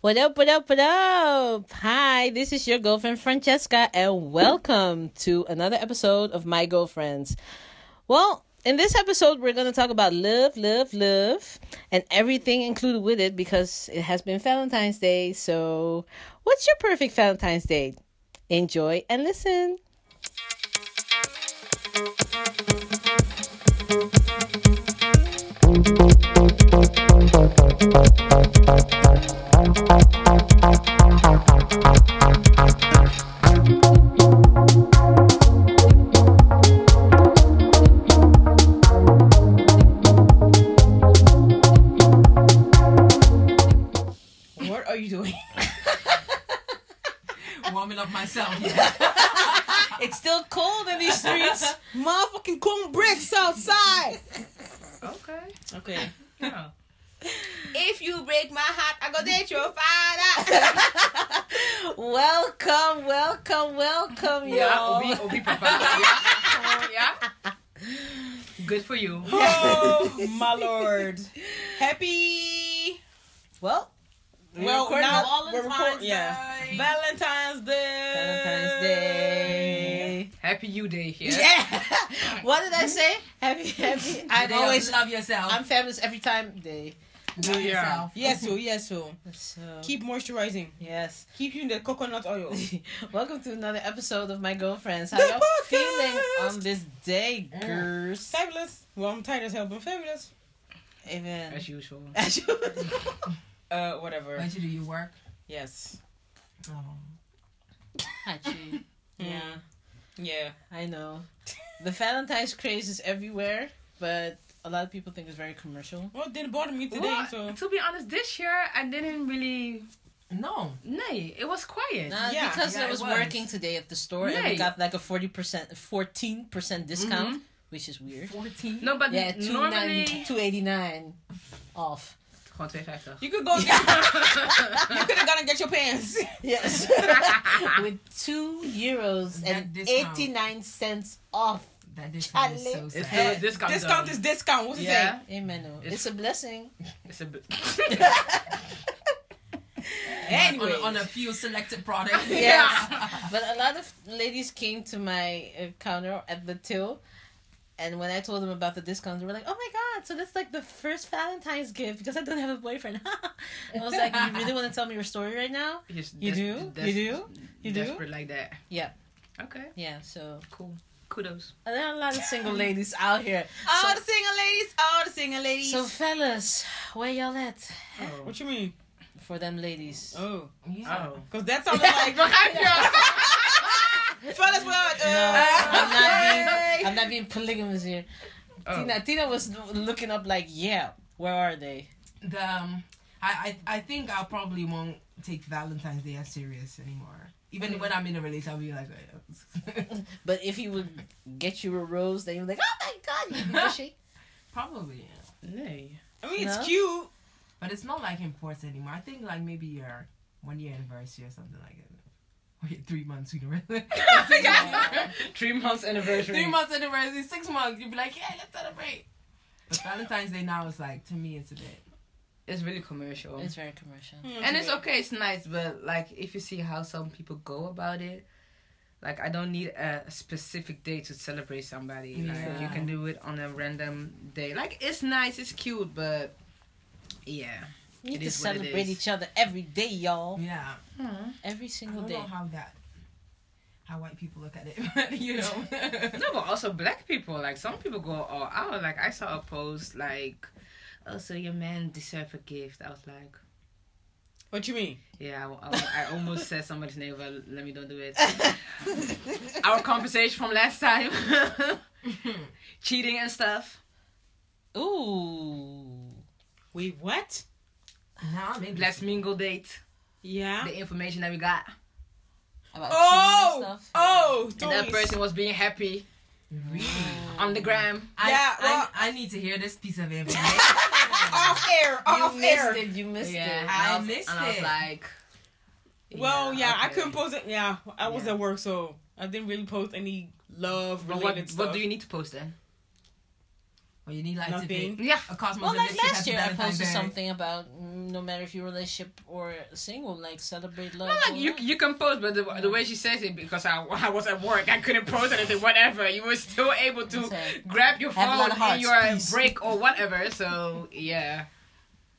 [0.00, 1.72] What up, what up, what up?
[1.72, 7.34] Hi, this is your girlfriend Francesca, and welcome to another episode of My Girlfriends.
[8.06, 11.58] Well, in this episode, we're going to talk about love, love, love,
[11.90, 15.32] and everything included with it because it has been Valentine's Day.
[15.32, 16.04] So,
[16.44, 17.96] what's your perfect Valentine's Day?
[18.48, 19.78] Enjoy and listen.
[29.58, 29.66] What
[44.86, 45.34] are you doing?
[47.72, 48.54] warming up myself.
[50.00, 51.74] It's still cold in these streets.
[51.92, 54.20] Motherfucking corn bricks outside.
[55.02, 55.40] okay.
[55.74, 56.08] Okay.
[56.38, 56.68] Yeah.
[57.22, 61.42] If you break my heart, I go date your father.
[61.96, 64.74] welcome, welcome, welcome, Yeah.
[64.74, 64.96] y'all.
[64.96, 65.78] Obi, Obi Papa.
[66.92, 67.14] Yeah.
[67.44, 67.52] yeah.
[68.66, 69.22] Good for you.
[69.32, 71.20] oh my lord.
[71.78, 73.00] Happy.
[73.60, 73.90] Well,
[74.56, 75.98] we're Well, recording now on we're recording.
[76.08, 76.36] Yeah.
[76.70, 76.76] Day.
[76.76, 78.12] Valentine's Day.
[78.14, 80.30] Valentine's Day.
[80.42, 81.32] Happy you day here.
[81.32, 81.82] Yeah.
[82.42, 83.16] what did I say?
[83.40, 84.24] Happy, happy.
[84.30, 84.90] I'm Day of always.
[84.92, 85.52] love yourself.
[85.52, 86.52] I'm fabulous every time.
[86.60, 86.94] Day.
[87.46, 87.82] love Yeah.
[87.82, 88.12] yourself.
[88.14, 90.68] Yes, so yes, so So keep moisturizing.
[90.80, 91.26] yes.
[91.36, 92.52] Keep you in the coconut oil.
[93.12, 95.10] Welcome to another episode of my girlfriends.
[95.12, 95.64] How y'all podcast.
[95.66, 98.26] feeling on this day, girls?
[98.26, 98.84] Fabulous.
[98.96, 100.32] Well, I'm tired as hell, but fabulous.
[101.08, 101.52] Amen.
[101.54, 102.02] As usual.
[102.14, 102.56] As usual.
[103.70, 104.36] uh, whatever.
[104.36, 105.12] Why do you work?
[105.46, 105.98] Yes.
[106.70, 108.04] Oh.
[108.26, 108.84] Actually,
[109.18, 109.40] yeah,
[110.18, 110.50] Yeah.
[110.70, 111.22] I know.
[111.82, 116.10] The Valentine's craze is everywhere, but a lot of people think it's very commercial.
[116.12, 117.52] Well, it didn't bother me today, Well, so.
[117.52, 119.84] to be honest, this year I didn't really.
[120.30, 120.72] No.
[120.84, 122.10] Nay, it was quiet.
[122.10, 123.10] Nah, Yeah, because yeah, I was, was.
[123.18, 127.36] working today at the store and we got like a forty percent, fourteen percent discount,
[127.36, 127.40] Mhm.
[127.70, 128.28] which is weird.
[128.30, 128.80] 14.
[128.82, 130.04] No, but Yeah, two normally.
[130.26, 131.14] two eighty nine
[131.74, 132.16] off.
[133.20, 133.70] You could go get.
[133.70, 136.18] you could have gone and get your pants.
[136.42, 136.88] Yes,
[137.80, 140.18] with two euros That and discount.
[140.18, 141.64] eighty nine cents off.
[141.98, 142.86] That discount is so Charlie.
[142.94, 143.72] It's still a discount.
[143.72, 144.12] Discount though.
[144.12, 144.68] is discount.
[144.68, 145.18] What's Yeah.
[145.30, 145.66] Amen.
[145.66, 145.78] oh.
[145.82, 146.70] It's, It's- a blessing.
[147.04, 147.44] It's a bit.
[150.28, 150.72] Anyway.
[150.84, 152.28] on, on a few selected products.
[152.30, 152.68] Yeah.
[153.32, 157.00] But a lot of ladies came to my uh, counter at the till,
[157.78, 160.06] and when I told them about the discounts, they were like, "Oh my god!
[160.06, 163.00] So that's like the first Valentine's gift because I don't have a boyfriend."
[163.74, 166.30] I was like, "You really want to tell me your story right now?" He's You
[166.32, 166.70] des- do?
[166.74, 167.24] des- You do?
[167.62, 167.84] You do?
[167.84, 168.52] Desperate like that.
[168.68, 168.90] Yeah.
[169.40, 169.66] Okay.
[169.76, 170.00] Yeah.
[170.02, 170.74] So Cool.
[171.18, 171.52] Kudos.
[171.66, 173.44] and there are a lot of single ladies out here.
[173.68, 175.72] all So- the single ladies, all the single ladies.
[175.72, 176.64] So fellas,
[176.94, 177.70] where y'all at
[178.00, 178.04] Oh.
[178.24, 178.72] what you mean?
[179.20, 180.14] for them ladies?
[180.16, 181.08] Oh, Yeah.
[181.10, 181.18] Oh.
[181.30, 182.16] because that sounded like
[184.36, 184.64] fellas.
[184.64, 185.44] Well, uh, No,
[185.78, 188.04] I'm not being I'm not being polygamous here.
[188.66, 188.76] Oh.
[188.80, 191.88] Tina Tina was looking up like, yeah, where are they?
[192.22, 192.82] The, um,
[193.20, 197.27] I, I, I think I probably won't take Valentine's Day as serious anymore.
[197.50, 198.88] Even when I'm in a relationship, I'll be like,
[199.90, 199.94] uh,
[200.24, 200.88] But if he would
[201.38, 203.36] get you a rose, then you're like, oh my god,
[203.78, 203.94] you'd be
[204.52, 205.04] probably.
[205.42, 205.50] Yeah.
[205.50, 205.98] Nay.
[206.22, 206.52] I mean, No?
[206.52, 207.08] it's cute.
[207.60, 208.92] But it's not like important anymore.
[208.94, 210.06] I think like maybe your
[210.42, 211.84] one year anniversary or something like it.
[212.62, 213.86] Or your three months anniversary.
[215.34, 216.34] Three months anniversary.
[216.34, 217.80] three months anniversary, six months.
[217.80, 219.04] You'd be like, yeah, let's celebrate.
[219.68, 221.82] But Valentine's Day now is like to me it's a bit.
[222.48, 223.38] It's really commercial.
[223.40, 224.18] It's very commercial.
[224.18, 227.66] Hmm, and it's okay, it's nice, but like if you see how some people go
[227.66, 228.26] about it,
[229.02, 232.16] like I don't need a specific day to celebrate somebody.
[232.16, 232.60] Like Yeah.
[232.62, 234.54] you can do it on a random day.
[234.54, 236.34] Like it's nice, it's cute, but
[237.26, 237.64] yeah.
[238.02, 240.38] You need It to is what it celebrate each other every day, y'all.
[240.40, 240.74] Yeah.
[241.00, 241.30] Hmm.
[241.44, 242.14] Every single day.
[242.14, 242.30] I single don't day.
[242.30, 242.74] know how that
[243.84, 245.64] how white people look at it, but you know.
[246.18, 247.34] No, but also black people.
[247.40, 248.82] Like some people go all out.
[248.82, 250.46] Like I saw a post like,
[251.10, 253.36] "Oh, so your man deserve a gift." I was like,
[254.50, 254.98] What you mean?
[255.18, 258.16] "Yeah." I, I, I almost said somebody's name, but let me don't do it.
[259.64, 261.10] Our conversation from last time,
[262.82, 263.82] cheating and stuff.
[264.76, 265.84] Ooh.
[266.72, 267.42] Wait, what?
[268.32, 269.80] nah, maybe Let's mingle date.
[270.22, 270.64] Yeah.
[270.64, 271.64] The information that we got,
[272.74, 273.90] About Oh, and stuff.
[273.94, 276.04] oh, and that person was being happy
[276.70, 276.84] really.
[277.38, 278.08] on the gram.
[278.18, 280.40] I, Yeah, well- I, I need to hear this piece of information.
[281.32, 282.76] Off air, You off missed air.
[282.76, 282.88] it.
[282.90, 283.60] You missed Yeah, it.
[283.62, 284.62] and I was- missed and I was it.
[284.62, 285.04] like,
[286.16, 286.94] Well, yeah, I okay.
[286.94, 287.44] couldn't post it.
[287.46, 288.32] Yeah, I was Yeah.
[288.32, 291.66] at work, so I didn't really post any love But related what, stuff.
[291.66, 292.54] what do you need to post then?
[294.08, 294.96] Or you need like to Nothing.
[294.96, 295.18] pick Yeah.
[295.28, 295.62] a cosmos.
[295.62, 299.54] Well, like last year, I posted something about mm, no matter if you're relationship or
[299.74, 301.08] single, like celebrate love.
[301.08, 301.60] Well, like you, not.
[301.60, 304.40] you can post, but the, the way she says it, because I, I was at
[304.40, 306.08] work, I couldn't post anything, whatever.
[306.08, 307.62] You were still able to Okay.
[307.66, 309.30] grab your Have a lot phone of hearts, in your peace.
[309.30, 310.30] break or whatever.
[310.30, 311.44] So yeah,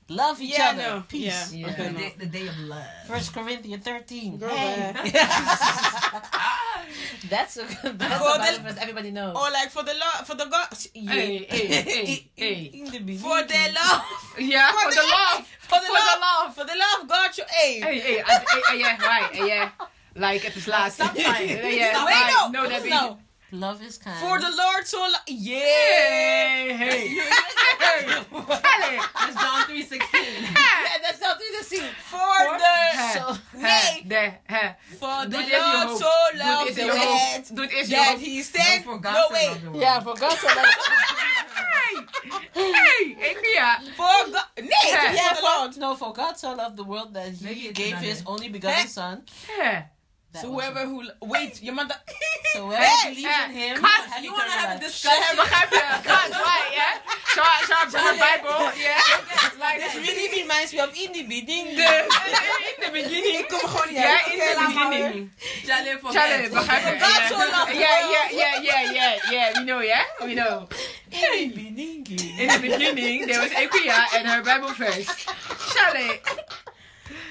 [0.10, 0.78] love each Yeah, other.
[1.00, 1.04] no.
[1.08, 1.54] Peace.
[1.54, 1.68] Yeah.
[1.68, 1.76] Yeah.
[1.76, 2.86] The Okay, day, the day of love.
[3.08, 4.38] First Corinthians thirteen.
[4.38, 4.94] Girl, Hey.
[7.30, 9.36] that's a, that's For a the- everybody knows.
[9.36, 10.68] Or like for the love, for the God.
[10.94, 11.12] Yeah.
[11.12, 12.64] Hey, hey, hey, hey.
[12.74, 13.18] In the.
[13.18, 14.04] For the love.
[14.40, 16.20] yeah, For for the- the love, For the For love.
[16.22, 16.56] love.
[16.56, 17.38] For the love, God.
[17.38, 17.80] You, hey.
[17.82, 19.70] Hey, hey, I, hey, hey, yeah, right, yeah.
[20.16, 20.98] Like at the last.
[21.00, 21.20] Trying.
[21.50, 22.06] Yeah, yeah.
[22.06, 22.50] Wait, right.
[22.52, 22.64] no.
[22.64, 22.90] no, that be.
[22.90, 23.20] No.
[23.52, 24.20] Love is kind.
[24.20, 25.58] For the Lord so lo- Yeah.
[25.60, 27.26] Hey, hey, hey,
[27.80, 29.00] Kelly.
[29.16, 30.44] That's John three sixteen.
[30.44, 31.90] yeah, that's not the scene.
[32.12, 32.76] For the.
[33.14, 34.04] So Wait.
[34.08, 34.74] There, huh.
[35.00, 35.98] For the Doet is je Lord hoofd.
[35.98, 38.22] so loved the world Doet is je that hoofd.
[38.22, 38.84] he said.
[38.84, 39.50] for God No, so wait.
[39.50, 40.76] loved the yeah, for God so like
[42.54, 43.38] Hey, hey, ik.
[43.96, 44.46] For God.
[44.58, 45.14] Nee, Yeah.
[45.14, 45.78] yeah, for the Lord.
[45.78, 47.98] no, for God so loved the world that He gave.
[47.98, 49.24] His only begotten Son.
[49.58, 49.84] Yeah.
[50.32, 51.04] That So whoever who.
[51.22, 51.96] Wait, your mother.
[52.54, 53.90] so whoever Hey, believes hey, in Him, cut.
[54.14, 55.36] have You wanna have a discussion?
[55.36, 55.80] Begrijp je?
[56.10, 56.94] Gaat, right, yeah?
[57.34, 57.44] Zo,
[57.90, 58.98] zo, mijn Bijbel, yeah?
[59.60, 61.76] Like, This really reminds me of in the beginning.
[61.76, 62.06] de,
[62.78, 63.38] in the beginning.
[63.40, 65.32] Ik kom gewoon niet Ja, in Oké, the beginning.
[65.66, 67.06] Charlie, for Charlie, begrijp je?
[67.06, 70.04] God so loved the Yeah, yeah, yeah, yeah, yeah, yeah, we know, yeah?
[70.20, 70.68] We know.
[71.10, 72.08] In the beginning.
[72.38, 75.26] In the beginning, there was Equia and her Bible verse.
[75.74, 76.22] Charlie,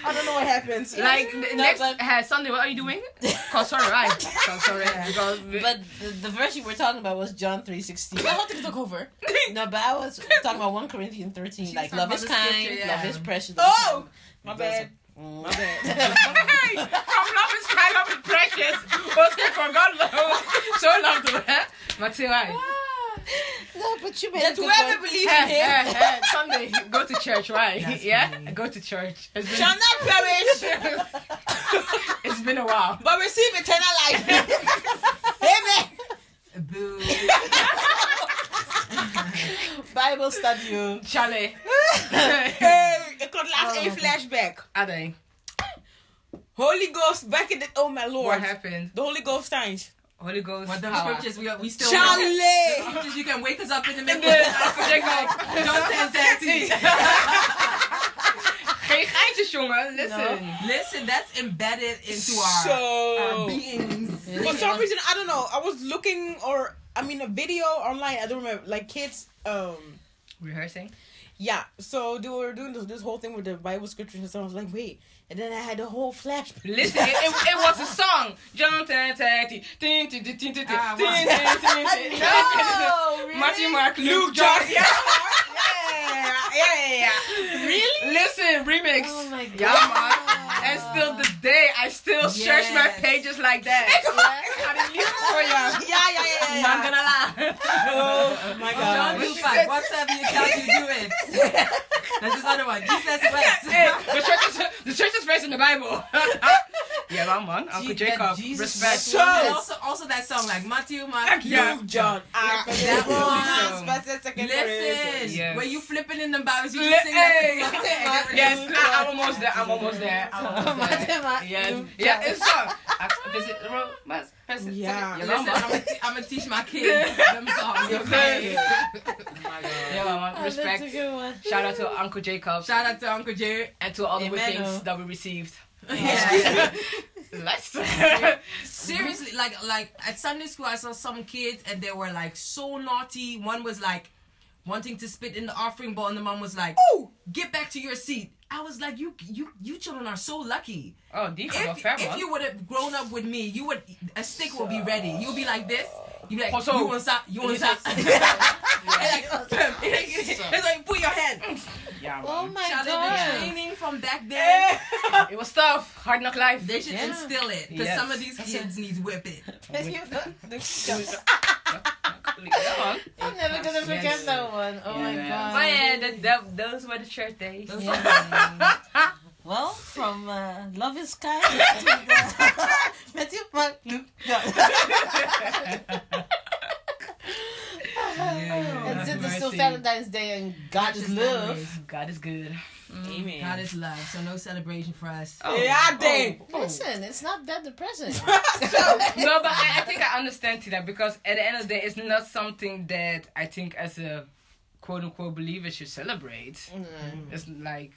[0.05, 0.97] I don't know what happens.
[1.13, 3.01] like, No, next, but- uh, Sunday, what are you doing?
[3.51, 4.11] Call sorry, right?
[4.47, 5.39] Call sorry, because...
[5.63, 8.19] But the, the verse you were talking about was John three sixteen.
[8.23, 9.09] Daar had ik took over.
[9.53, 11.67] No, but I was talking about 1 Corinthians 13.
[11.67, 12.97] She's like, love is kind, yeah.
[12.97, 13.55] love is precious.
[13.59, 14.05] Oh!
[14.45, 14.91] My bad.
[15.19, 15.43] Mm.
[15.43, 15.79] My bad.
[15.87, 18.77] Hey, from love is kind of precious.
[19.17, 20.45] Was it for God love?
[20.79, 21.65] So love the hè?
[21.99, 22.55] Maar tell right.
[23.77, 25.11] No, but you made That a good whoever point.
[25.11, 27.83] believes in him hey, hey, Sunday, go to church, right?
[27.85, 28.31] That's yeah?
[28.31, 28.53] funny.
[28.53, 29.31] Go to church.
[29.35, 30.63] It's been, shall not perish,
[32.25, 32.99] it's been a while.
[33.03, 34.23] but receive eternal life.
[35.53, 35.87] Amen.
[36.71, 37.01] Boo.
[39.95, 40.67] Bible study.
[40.71, 41.01] you.
[41.05, 41.57] Charlie.
[42.11, 43.97] Hey, ik had laatst Oh, een okay.
[43.97, 44.69] flashback.
[44.73, 45.15] Ade,
[46.55, 47.67] Holy Ghost, back in the...
[47.75, 48.27] Oh my lord.
[48.27, 48.91] what happened?
[48.95, 49.91] The Holy Ghost times.
[50.19, 50.69] Holy Ghost.
[50.69, 51.15] What the power.
[51.15, 52.41] scriptures we, we still Charlie!
[52.91, 54.47] scriptures you can wake us up in the middle Good.
[54.47, 55.29] of the night.
[55.65, 56.69] John 10 13.
[58.89, 59.97] Geen geintjes, jongen.
[59.97, 60.49] Listen.
[60.67, 63.19] Listen, that's embedded into our, So...
[63.41, 64.11] our beings.
[64.43, 65.47] For some reason, I don't know.
[65.53, 68.19] I was looking, or I mean, a video online.
[68.23, 68.63] I don't remember.
[68.67, 69.77] Like kids, um,
[70.41, 70.91] Rehearsing.
[71.37, 71.65] yeah.
[71.79, 74.41] So they were doing this, this whole thing with the Bible scriptures and stuff.
[74.43, 75.01] I was like, wait.
[75.31, 76.65] And then I had the whole flashback.
[76.65, 78.33] Listen, it, it, it was a song.
[78.55, 79.21] John 10 13.
[79.21, 79.49] Ah,
[79.79, 80.97] tin, tin, tin, tin, tin, tin, tin, wow.
[80.97, 82.19] tin, tin, tin.
[82.19, 83.39] no, really?
[83.39, 84.61] Matthew, Mark, Luke, Luke, John.
[84.61, 84.71] John.
[84.73, 84.87] Yeah,
[86.57, 87.67] yeah, yeah, yeah.
[87.67, 88.15] Really?
[88.15, 89.05] Listen, remix.
[89.09, 89.61] Oh my god.
[89.61, 90.28] Yeah, man.
[90.65, 93.89] And still today, I still search my pages like that.
[93.89, 95.79] Hallelujah for ya.
[95.87, 96.63] Yeah, yeah, yeah, yeah.
[96.63, 97.57] Not gonna lie.
[97.91, 99.21] Oh my John god.
[99.21, 99.69] do five.
[99.69, 101.13] WhatsApp you count you do it.
[102.21, 102.83] That's this other one.
[102.83, 103.69] Jesus West.
[103.69, 106.03] Hey, the church is the church is first in the Bible.
[107.11, 107.69] yeah, man, man.
[107.69, 108.99] Uncle Je- Jacob, Jesus respect.
[109.01, 109.19] So-
[109.55, 111.75] also, also that song like Matthew, Mark, Yeah.
[111.75, 112.23] Luke, John.
[112.35, 113.87] Ah, that one.
[114.03, 115.57] Special second Listen, Yes.
[115.57, 117.61] when you flipping in the Bibles, you Li- sing hey.
[117.61, 118.31] that.
[118.35, 119.53] Yes, I, I'm almost there.
[119.55, 120.29] I'm almost there.
[120.33, 121.43] I'm almost there.
[121.47, 121.85] Yes.
[121.99, 122.73] Yeah, it's song.
[122.89, 124.73] I- Visit the road, must press it.
[124.73, 125.17] Yeah.
[125.19, 125.55] Yeah, Listen, man.
[125.57, 127.93] I'm gonna te- I'm gonna teach my kids them songs.
[127.93, 128.57] Okay.
[129.95, 130.35] Yeah, man.
[130.37, 131.47] Oh, that's a Respect.
[131.47, 133.71] Shout out to Uncle Jacob Shout out to Uncle Jerry.
[133.81, 134.39] and to all the Amen.
[134.57, 135.55] whippings that we received.
[135.93, 136.73] Yeah.
[137.33, 137.77] Let's.
[138.65, 142.79] Seriously, like like at Sunday school, I saw some kids and they were like so
[142.79, 143.39] naughty.
[143.39, 144.11] One was like
[144.67, 147.11] wanting to spit in the offering bowl, and the mom was like, Ooh.
[147.31, 150.95] "Get back to your seat." I was like, "You you you children are so lucky.
[151.13, 153.67] Oh, deep of a If, fair if you would have grown up with me, you
[153.67, 153.83] would
[154.17, 155.11] a stick will be ready.
[155.21, 155.87] You'll be like this.
[156.29, 157.19] You be like, Oh, so- you want some?
[157.29, 157.77] You want some?
[157.97, 158.55] Yeah.
[159.83, 161.61] It's like put your hand.
[162.01, 163.39] Yeah, Oh my Child, the god.
[163.39, 164.79] training from back then.
[165.33, 165.95] It was tough.
[165.97, 166.67] Hard knock life.
[166.67, 167.07] They should Yeah.
[167.07, 167.99] instill it because Yes.
[167.99, 169.43] some of these kids need whipping.
[172.45, 173.01] Yeah, man.
[173.21, 174.25] I'm never gonna forget Yes.
[174.25, 174.81] that one.
[174.85, 175.29] Oh my Yeah.
[175.29, 175.53] god.
[175.55, 177.71] But yeah, that, that, those were the church days.
[177.79, 178.77] Yeah.
[179.45, 182.69] well, from uh, Love is Kind to the
[183.15, 184.07] Matthew Mark Luke.
[184.27, 184.43] John.
[188.09, 189.51] And since it's still.
[189.51, 191.81] Valentine's Day and God is love.
[191.87, 192.55] God is good.
[192.91, 193.41] Amen.
[193.41, 195.39] God is love, so no celebration for us.
[195.45, 195.57] Oh.
[195.57, 196.41] Yeah, dang.
[196.53, 198.13] Listen, it's not that depressing.
[198.27, 201.69] no, but I, I think I understand to that because at the end of the
[201.69, 204.27] day, it's not something that I think as a
[204.81, 206.55] quote unquote believer should celebrate.
[206.55, 207.33] Mm.
[207.33, 207.93] It's like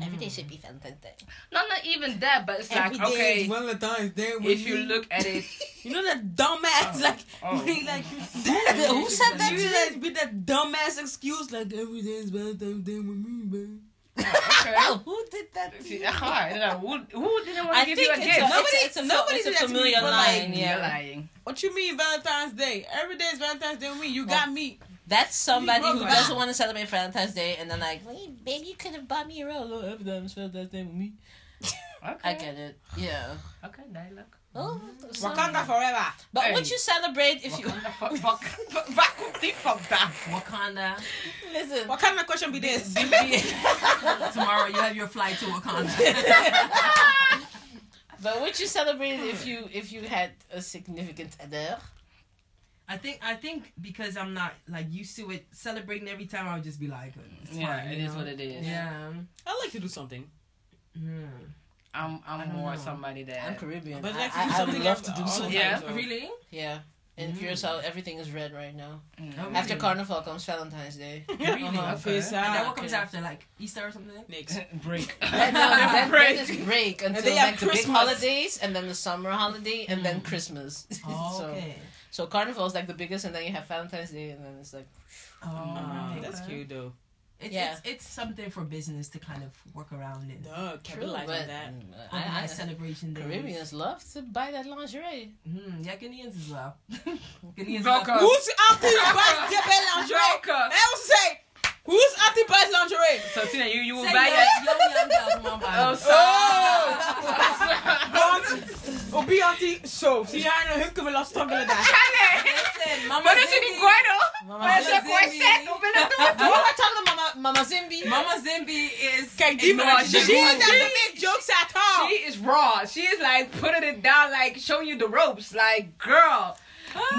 [0.00, 0.30] Every day hmm.
[0.30, 1.12] should be Valentine's Day.
[1.52, 3.40] no, not even that, but it's Every like day okay.
[3.42, 4.32] is Valentine's Day.
[4.36, 4.82] with If you me.
[4.86, 5.44] look at it,
[5.84, 7.00] you know that dumbass Oh.
[7.02, 7.58] like, Oh.
[7.64, 12.16] when, like Who said that you to like, with that dumbass excuse like every day
[12.24, 13.78] is Valentine's Day with me, babe.
[14.16, 14.22] Oh,
[14.60, 14.98] okay.
[15.04, 15.78] Who did that?
[15.80, 16.00] to you?
[16.04, 16.80] Echt waar, inderdaad.
[16.80, 18.38] Who, who didn't want I to give you a gift?
[18.38, 20.10] a, Nobody- it's, a, it's a, nobody it's a did that to me, familiar but,
[20.10, 20.50] line.
[20.50, 20.70] like, yeah.
[20.72, 21.28] You're lying.
[21.44, 22.86] What you mean Valentine's Day?
[23.02, 24.08] Every day is Valentine's Day with me.
[24.08, 24.78] You got me.
[25.06, 28.62] That's somebody who broke doesn't want to celebrate Valentine's Day and then like, wait, babe,
[28.64, 29.84] you could have bought me a rose.
[29.84, 31.12] Every time it's Valentine's Day with me.
[32.04, 32.30] Okay.
[32.30, 32.78] I get it.
[32.96, 33.34] Yeah.
[33.64, 34.34] Okay, dialogue.
[34.54, 35.24] Oh, mm-hmm.
[35.24, 36.04] Wakanda forever.
[36.32, 36.54] But Hey.
[36.54, 40.10] would you celebrate if you Wakanda, komt die vandaan?
[40.30, 40.96] Wakanda.
[41.52, 41.88] listen?
[41.88, 42.92] What kind of question be this?
[44.32, 45.88] Tomorrow you have your flight to Wakanda.
[48.22, 51.78] But would you celebrate if you if you had a significant other?
[52.94, 56.54] I think I think because I'm not like used to it celebrating every time I
[56.54, 58.18] would just be like it's Yeah, fine, it you is know?
[58.18, 58.66] what it is.
[58.66, 59.12] Yeah.
[59.46, 60.24] I like to do something.
[60.98, 61.28] Mm.
[61.94, 62.80] I'm, I'm more know.
[62.80, 63.40] somebody that.
[63.46, 64.00] I'm Caribbean.
[64.00, 65.52] But I, like to I, do I would something love to do something.
[65.52, 65.78] Yeah.
[65.78, 65.94] time, so.
[65.94, 66.30] Really?
[66.50, 66.78] Yeah.
[67.18, 67.38] In Mm.
[67.40, 69.02] Curacao, everything is red right now.
[69.20, 69.34] Mm.
[69.38, 69.80] Oh, After really?
[69.80, 71.24] Carnival comes Valentine's Day.
[71.38, 71.64] Really?
[71.78, 71.92] Uh-huh.
[71.92, 72.00] Okay.
[72.00, 72.66] Face And then out.
[72.68, 73.02] what comes okay.
[73.02, 74.16] after, like Easter or something?
[74.28, 74.58] Next.
[74.88, 75.14] break.
[75.20, 76.36] And then, then, break.
[76.36, 79.84] then it's break until they have like the big holidays, and then the summer holiday,
[79.90, 80.24] and then Mm.
[80.24, 80.86] Christmas.
[81.06, 81.76] Oh, so, okay.
[82.12, 84.72] So Carnival is like the biggest, and then you have Valentine's Day, and then it's
[84.72, 84.86] like
[85.42, 86.48] Oh, right, that's okay.
[86.62, 86.92] cute though.
[87.44, 87.72] It's, Yeah.
[87.72, 90.44] it's it's something for business to kind of work around it.
[90.44, 91.68] Duh, true, capitalize but on that.
[92.12, 93.24] I, I, Organize celebration days.
[93.24, 95.34] Caribbeans love to buy that lingerie.
[95.48, 96.76] Mm, yeah, Ghanaians as well.
[97.58, 98.14] Ghanaians Welcome.
[98.14, 100.18] love- Who's auntie buys the best lingerie?
[100.30, 100.68] Welcome.
[100.70, 101.26] I was say,
[101.84, 103.20] who's auntie buys lingerie?
[103.34, 104.36] So Tina, you you will Say buy young,
[104.68, 104.78] oh, oh.
[104.78, 104.78] that.
[104.78, 105.98] young, young girls want buy Oh, it.
[105.98, 106.18] so.
[108.12, 108.46] Want
[109.12, 110.24] Obi auntie, zo.
[110.28, 111.76] Zie jij nou hun kunnen last struggelen daar?
[112.44, 114.16] Listen, Mama Maar dat is Zimbi- niet guardo.
[114.46, 115.10] Mama Maar dat is Zimbi.
[115.10, 115.66] een corset.
[115.68, 116.48] Hoe ben je dat doen?
[116.48, 118.08] Oh, I talking to Mama, Mama Zimbi.
[118.08, 119.24] Mama Zimbi is.
[119.36, 122.08] Kijk, die No, man, she- she she- doesn't make jokes at all.
[122.08, 122.86] She is raw.
[122.86, 125.50] She is like putting it down, like showing you the ropes.
[125.52, 126.56] Like, girl,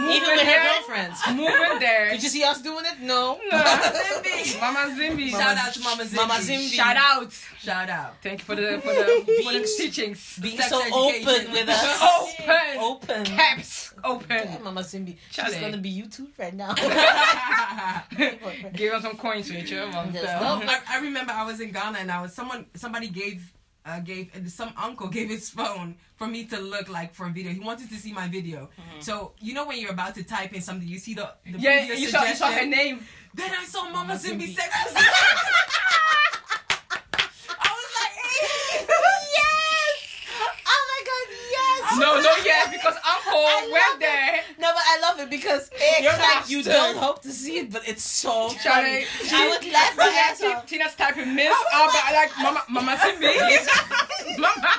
[0.10, 1.20] Even with her girlfriends.
[1.36, 2.10] move in there.
[2.12, 3.00] Did you see us doing it?
[3.02, 3.40] No.
[3.52, 4.60] Zimbi.
[4.60, 5.30] Mama Zimbi.
[5.30, 6.16] Shout out to Mama Zimbi.
[6.16, 6.70] Mama Zimbi.
[6.70, 7.32] Shout out.
[7.60, 8.14] Shout out.
[8.22, 10.40] Thank you for the for the for the teachings.
[10.42, 11.28] Being so education.
[11.28, 12.02] open with us.
[12.24, 12.78] Open.
[12.80, 13.26] Open.
[13.26, 14.64] Caps open.
[14.64, 15.18] Mama Zimbi.
[15.32, 16.74] She's gonna be YouTube right now.
[18.74, 19.76] Give us some coins, weet je.
[19.94, 20.62] Want, Yes, no.
[20.68, 23.52] I, I remember I was in Ghana and I was someone somebody gave
[23.86, 27.52] uh, gave some uncle gave his phone for me to look like for a video.
[27.52, 28.70] He wanted to see my video.
[29.00, 31.94] So you know when you're about to type in something, you see the, the yeah,
[31.94, 33.06] you saw, you saw her name.
[33.34, 34.56] Then I saw Mama, Mama Zimbi Zimbi.
[34.56, 35.10] sex position.
[37.60, 38.14] I was like,
[39.40, 39.96] yes.
[40.66, 41.82] Oh my god, yes!
[42.00, 44.42] No, no, yes, because Uncle I went love there.
[44.60, 47.72] No, but I love it because it's You're like you don't hope to see it,
[47.72, 48.60] but it's so funny.
[48.64, 50.66] Charlie, I would laugh my ass Tina- off.
[50.66, 53.34] Tina's typing Miss oh Alba, like Mama, Mama Zimbi.
[54.38, 54.72] Mama,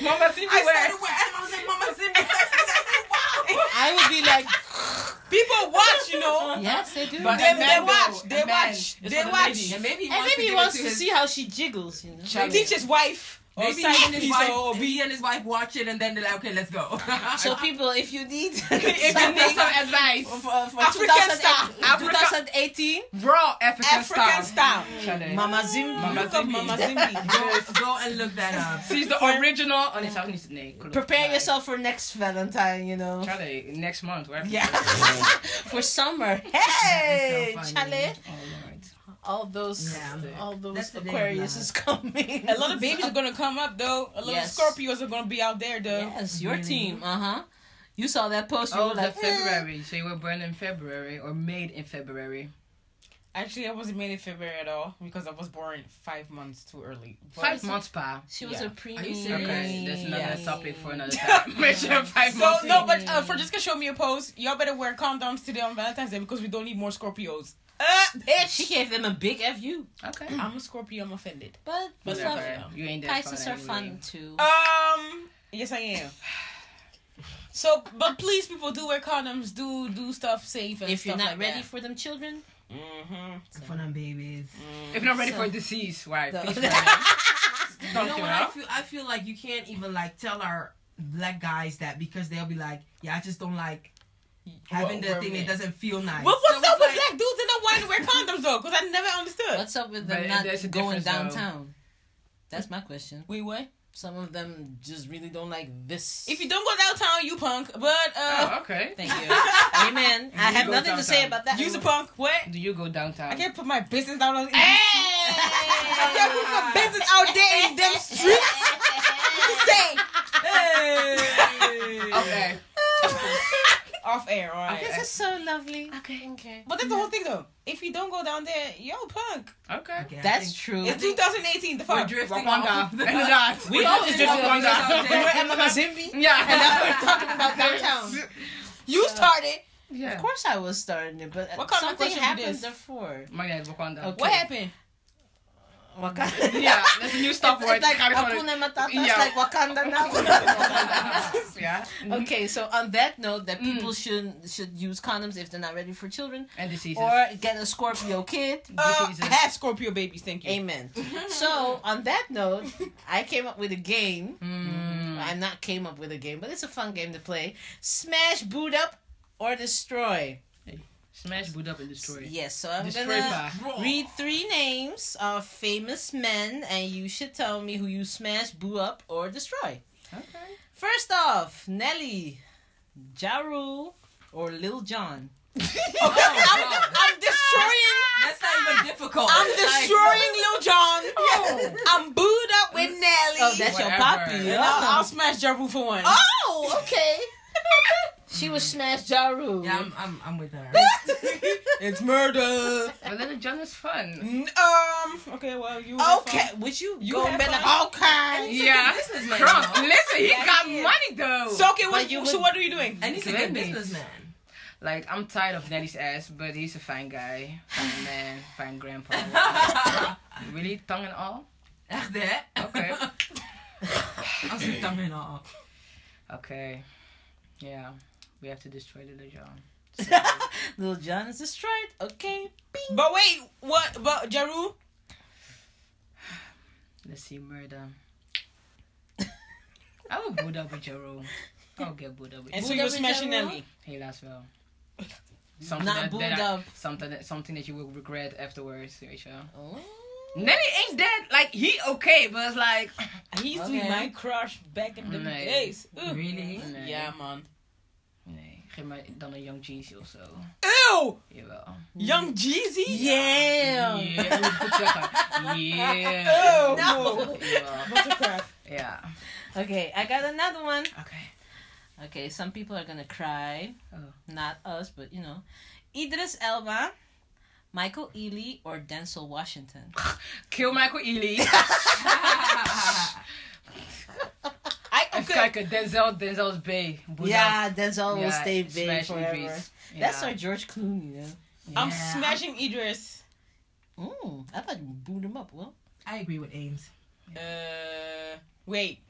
[0.00, 0.74] Mama Zimbi I where?
[0.86, 1.32] started wearing.
[1.36, 3.04] I was like, Mama Zimbi sex position.
[3.10, 3.66] Wow.
[3.74, 4.46] I would be like,
[5.30, 6.56] People watch, you know.
[6.60, 7.22] yes, they do.
[7.22, 8.22] But They, they watch.
[8.24, 9.00] They watch.
[9.00, 9.46] They watch.
[9.48, 9.72] ladies.
[9.72, 11.46] And maybe he and wants maybe to he wants to to his, see how she
[11.46, 12.22] jiggles, you know.
[12.22, 13.41] He teach his wife.
[13.54, 16.00] Or Maybe side he and his wife, or he and his wife watch it, and
[16.00, 16.98] then they're like, okay, let's go.
[17.36, 21.70] So people, if you need, If you need some advice, for, for African 2008 style.
[21.82, 22.16] Africa-
[22.56, 24.84] 2018, raw African, African style.
[25.04, 25.34] Charlie.
[25.34, 26.00] Mama Zimbi.
[26.00, 26.52] Mama Look Zimbi.
[26.52, 27.12] Mama Zimbi.
[27.74, 28.84] go, go and look that up.
[28.88, 29.84] She's the original.
[29.94, 30.46] Oh, nee, zou ik niet.
[30.48, 30.92] Nee, klopt.
[30.94, 31.28] Prepare Nee.
[31.30, 33.22] yourself for next Valentine, you know.
[33.24, 34.28] Charlie, next month.
[34.28, 34.66] Where Yeah.
[35.70, 36.40] for summer.
[36.52, 37.90] Hey, That's so funny.
[37.90, 38.12] Charlie.
[38.28, 38.32] Oh,
[38.64, 38.71] Lord.
[39.24, 40.18] All those, Yeah.
[40.40, 42.48] all those That's the day of Aquarius is coming.
[42.48, 44.10] A lot of babies are gonna come up though.
[44.16, 44.58] A lot Yes.
[44.58, 46.00] of Scorpios are gonna be out there though.
[46.16, 46.64] Yes, your Really?
[46.64, 47.02] team.
[47.04, 47.42] Uh huh.
[47.94, 48.74] You saw that post.
[48.74, 49.20] You Oh, were the like, eh.
[49.20, 49.82] February.
[49.82, 52.50] So you were born in February or made in February.
[53.34, 56.82] Actually, I wasn't made in February at all because I was born five months too
[56.82, 57.16] early.
[57.34, 58.20] But- Five months, pa.
[58.28, 58.66] She was Yeah.
[58.66, 58.98] a preemie.
[59.00, 59.48] Are you serious?
[59.48, 60.44] Okay, that's another Yes.
[60.44, 61.58] topic for another time.
[61.60, 62.64] Mention five So months.
[62.64, 64.36] no, but uh, for just to show me a post.
[64.36, 67.54] Y'all better wear condoms today on Valentine's Day because we don't need more Scorpios.
[67.80, 67.84] Uh,
[68.18, 68.48] bitch.
[68.48, 69.86] She gave them a big fu.
[70.04, 70.26] Okay.
[70.38, 71.04] I'm a Scorpio.
[71.04, 71.58] I'm offended.
[71.64, 72.64] But But love, Whatever.
[72.76, 74.36] You ain't that Pisces fun are fun too.
[74.38, 76.10] Um, yes, I am.
[77.50, 79.54] So, but please, people do wear condoms.
[79.54, 81.64] Do do stuff safe and if you're not like ready that.
[81.64, 83.62] for them children, Mm-hmm.
[83.66, 84.46] For them babies.
[84.94, 86.30] If you're not ready So- for disease, why?
[86.30, 86.40] No.
[86.42, 86.56] Please
[87.82, 88.30] You Don't know you what?
[88.30, 92.28] I feel, I feel like you can't even like tell our black guys that because
[92.30, 93.91] they'll be like, yeah, I just don't like
[94.70, 95.32] having the thing.
[95.32, 96.24] what- It doesn't feel nice.
[96.24, 98.58] What, what's So up with like- black dudes and not wanting to wear condoms though?
[98.58, 99.58] Because I never understood.
[99.58, 100.70] what's up with But them not going
[101.00, 101.10] difference, though.
[101.12, 101.74] downtown?
[102.50, 103.24] That's my question.
[103.28, 103.68] Wait, what?
[103.94, 106.24] Some of them just really don't like this.
[106.26, 107.70] If you don't go downtown, you punk.
[107.74, 107.82] But
[108.16, 108.94] uh, Oh, okay.
[108.96, 109.34] Thank you.
[109.86, 110.32] Amen.
[110.34, 111.58] I You have go nothing to say about that.
[111.58, 112.08] use a punk.
[112.16, 112.32] What?
[112.50, 113.30] Do you go downtown?
[113.32, 114.48] I can't put my business down on.
[114.48, 114.54] Hey!
[114.56, 118.56] I can't put my business out there in them streets.
[119.66, 119.96] Say.
[120.42, 121.18] Hey.
[122.22, 122.56] Okay.
[124.04, 124.80] Off air, alright.
[124.80, 125.90] This is so lovely.
[125.98, 126.28] Okay.
[126.32, 126.64] Okay.
[126.66, 127.46] But that's the whole thing, though.
[127.66, 129.50] If you don't go down there, yo, punk.
[129.70, 129.98] Okay.
[130.06, 130.84] Okay, That's true.
[130.84, 131.78] It's 2018.
[131.78, 132.08] The We're fuck.
[132.08, 132.66] drifting Wakanda.
[132.66, 132.92] off.
[132.98, 133.70] Inderdaad.
[133.70, 134.88] We always drifting drift off on that.
[134.88, 135.10] subject.
[135.10, 136.10] When we're at Mama Zimbi.
[136.20, 136.46] Yeah.
[136.50, 138.28] And now we're talking about downtown.
[138.86, 139.60] You started.
[139.92, 140.14] Yeah.
[140.14, 142.62] Of course I was starting it, but What kind something question happened it is?
[142.64, 143.26] before.
[143.30, 143.98] Maar nee, Wakanda.
[144.06, 144.14] Okay.
[144.20, 144.70] What happened?
[146.00, 146.60] Wakanda.
[146.60, 147.76] Yeah, that's a new stop It's, word.
[147.76, 149.18] it's like Ga je gewoon- Hakuna Matata, Yeah.
[149.18, 150.06] like Wakanda now.
[151.60, 151.84] yeah.
[152.22, 153.64] okay, so on that note, that Mm.
[153.74, 157.02] people should should use condoms if they're not ready for children, And diseases.
[157.02, 158.60] or get a Scorpio kid.
[158.78, 159.28] Uh, Diseases.
[159.28, 160.50] have Scorpio babies, thank you.
[160.50, 160.90] Amen.
[161.28, 162.64] so on that note,
[163.08, 164.36] I came up with a game.
[164.42, 165.18] Mm.
[165.22, 167.54] I not came up with a game, but it's a fun game to play.
[167.80, 168.96] Smash, boot up,
[169.38, 170.40] or destroy.
[171.14, 172.26] Smash, boot up, and destroy.
[172.28, 173.76] Yes, so I'm Destroy gonna pa.
[173.80, 178.78] read three names of famous men, and you should tell me who you smash, boo
[178.78, 179.80] up, or destroy.
[180.12, 180.48] Okay.
[180.72, 182.40] First off, Nelly,
[183.20, 183.94] Ja Rule,
[184.32, 185.30] or Lil Jon.
[186.04, 188.00] Oh, I'm destroying.
[188.24, 189.28] That's not even difficult.
[189.30, 191.02] I'm Like, destroying Lil Jon.
[191.16, 191.74] Oh.
[191.88, 193.38] I'm booed up with Nelly.
[193.40, 194.02] Oh, that's your Whatever.
[194.02, 194.36] poppy.
[194.44, 194.60] Yeah.
[194.60, 196.02] I'll, I'll smash Ja Rule for one.
[196.06, 197.18] Oh, okay.
[198.32, 199.64] she was smash Ja Rule.
[199.64, 200.70] Yeah, I'm, I'm, I'm with her.
[201.84, 202.92] It's murder.
[203.02, 204.46] But Lil Jon is fun.
[204.56, 205.20] Um.
[205.34, 205.56] Okay.
[205.56, 205.98] Well, you.
[205.98, 206.60] have Okay, fun.
[206.60, 207.62] would you, You go have and be fun.
[207.62, 208.52] like, okay?
[208.52, 208.92] Yeah.
[208.94, 209.38] businessman.
[209.38, 209.66] Trump.
[209.76, 209.88] you know?
[209.88, 211.48] Listen, he Yeah, got he money though.
[211.50, 211.86] So okay.
[211.88, 212.98] What, you so would- what are you doing?
[213.02, 214.06] And he's a good businessman.
[214.80, 219.14] like, I'm tired of Nelly's ass, but he's a fine guy, fine man, fine grandpa.
[220.54, 221.44] really, tongue and all.
[221.88, 222.62] Echt hè?
[222.62, 222.96] Oké.
[224.50, 225.42] Als ik dan weer al.
[226.34, 226.82] Okay.
[227.58, 227.90] Yeah,
[228.42, 229.60] we have to destroy Lil Jon.
[230.78, 231.88] Lil Jon is destroyed.
[232.00, 232.50] Okay.
[232.72, 232.96] Bing.
[232.96, 233.48] But wait.
[233.60, 233.98] What?
[234.02, 234.76] But Ja Rule.
[237.08, 237.82] Let's see, murder.
[240.10, 241.24] I will boot up with Jero.
[241.78, 243.48] I'll get boot up with And so you're smashing Ja Rule?
[243.48, 243.64] Nelly.
[243.88, 244.44] Helaas wel.
[245.60, 246.64] Something Not that, booed that I- up.
[246.74, 249.44] something that something that you will regret afterwards, weet je wel.
[249.56, 249.78] Oh.
[250.36, 251.22] Nelly ain't dead.
[251.30, 252.90] Like he okay, but it's like
[253.40, 253.88] He used to be Okay.
[253.88, 255.44] my crush back in the Nee.
[255.44, 255.88] days.
[255.96, 256.14] Ugh.
[256.16, 256.60] Really?
[256.72, 256.90] Nee.
[256.90, 257.42] Yeah, man.
[258.76, 260.18] Nee, geef mij dan een Young Jeezy of zo.
[260.60, 261.16] Ew.
[261.28, 261.76] Jawel.
[261.92, 262.90] Young Jeezy.
[262.90, 264.14] Yeah.
[264.14, 265.58] Yeah, moet ik goed zeggen.
[265.58, 266.26] Yeah.
[266.26, 266.76] Ew.
[266.76, 267.14] No.
[267.14, 267.36] No.
[267.40, 267.88] Jawel.
[267.88, 268.44] What a crap.
[268.64, 269.00] Ja.
[269.56, 270.86] Okay, I got another one.
[271.00, 271.30] Okay.
[272.04, 273.74] Okay, some people are gonna cry.
[273.92, 273.98] Oh.
[274.24, 275.42] Not us, but you know.
[275.94, 276.92] Idris Elba,
[277.72, 279.92] Michael Ealy, or Denzel Washington.
[280.50, 281.38] Kill Michael Ealy.
[285.22, 285.50] I Even okay.
[285.50, 286.98] kijken, Denzel, Denzel's B.
[287.10, 287.28] Boeddha.
[287.28, 289.34] Yeah, Denzel will stay big smash forever.
[289.36, 289.70] Idris.
[289.98, 293.22] That's our George Clooney, you I'm smashing Idris.
[293.96, 294.14] know.
[294.24, 295.50] Mm, I thought you booed him up.
[295.52, 295.74] Well,
[296.06, 296.88] I agree with Ames.
[297.36, 299.00] Uh, wait.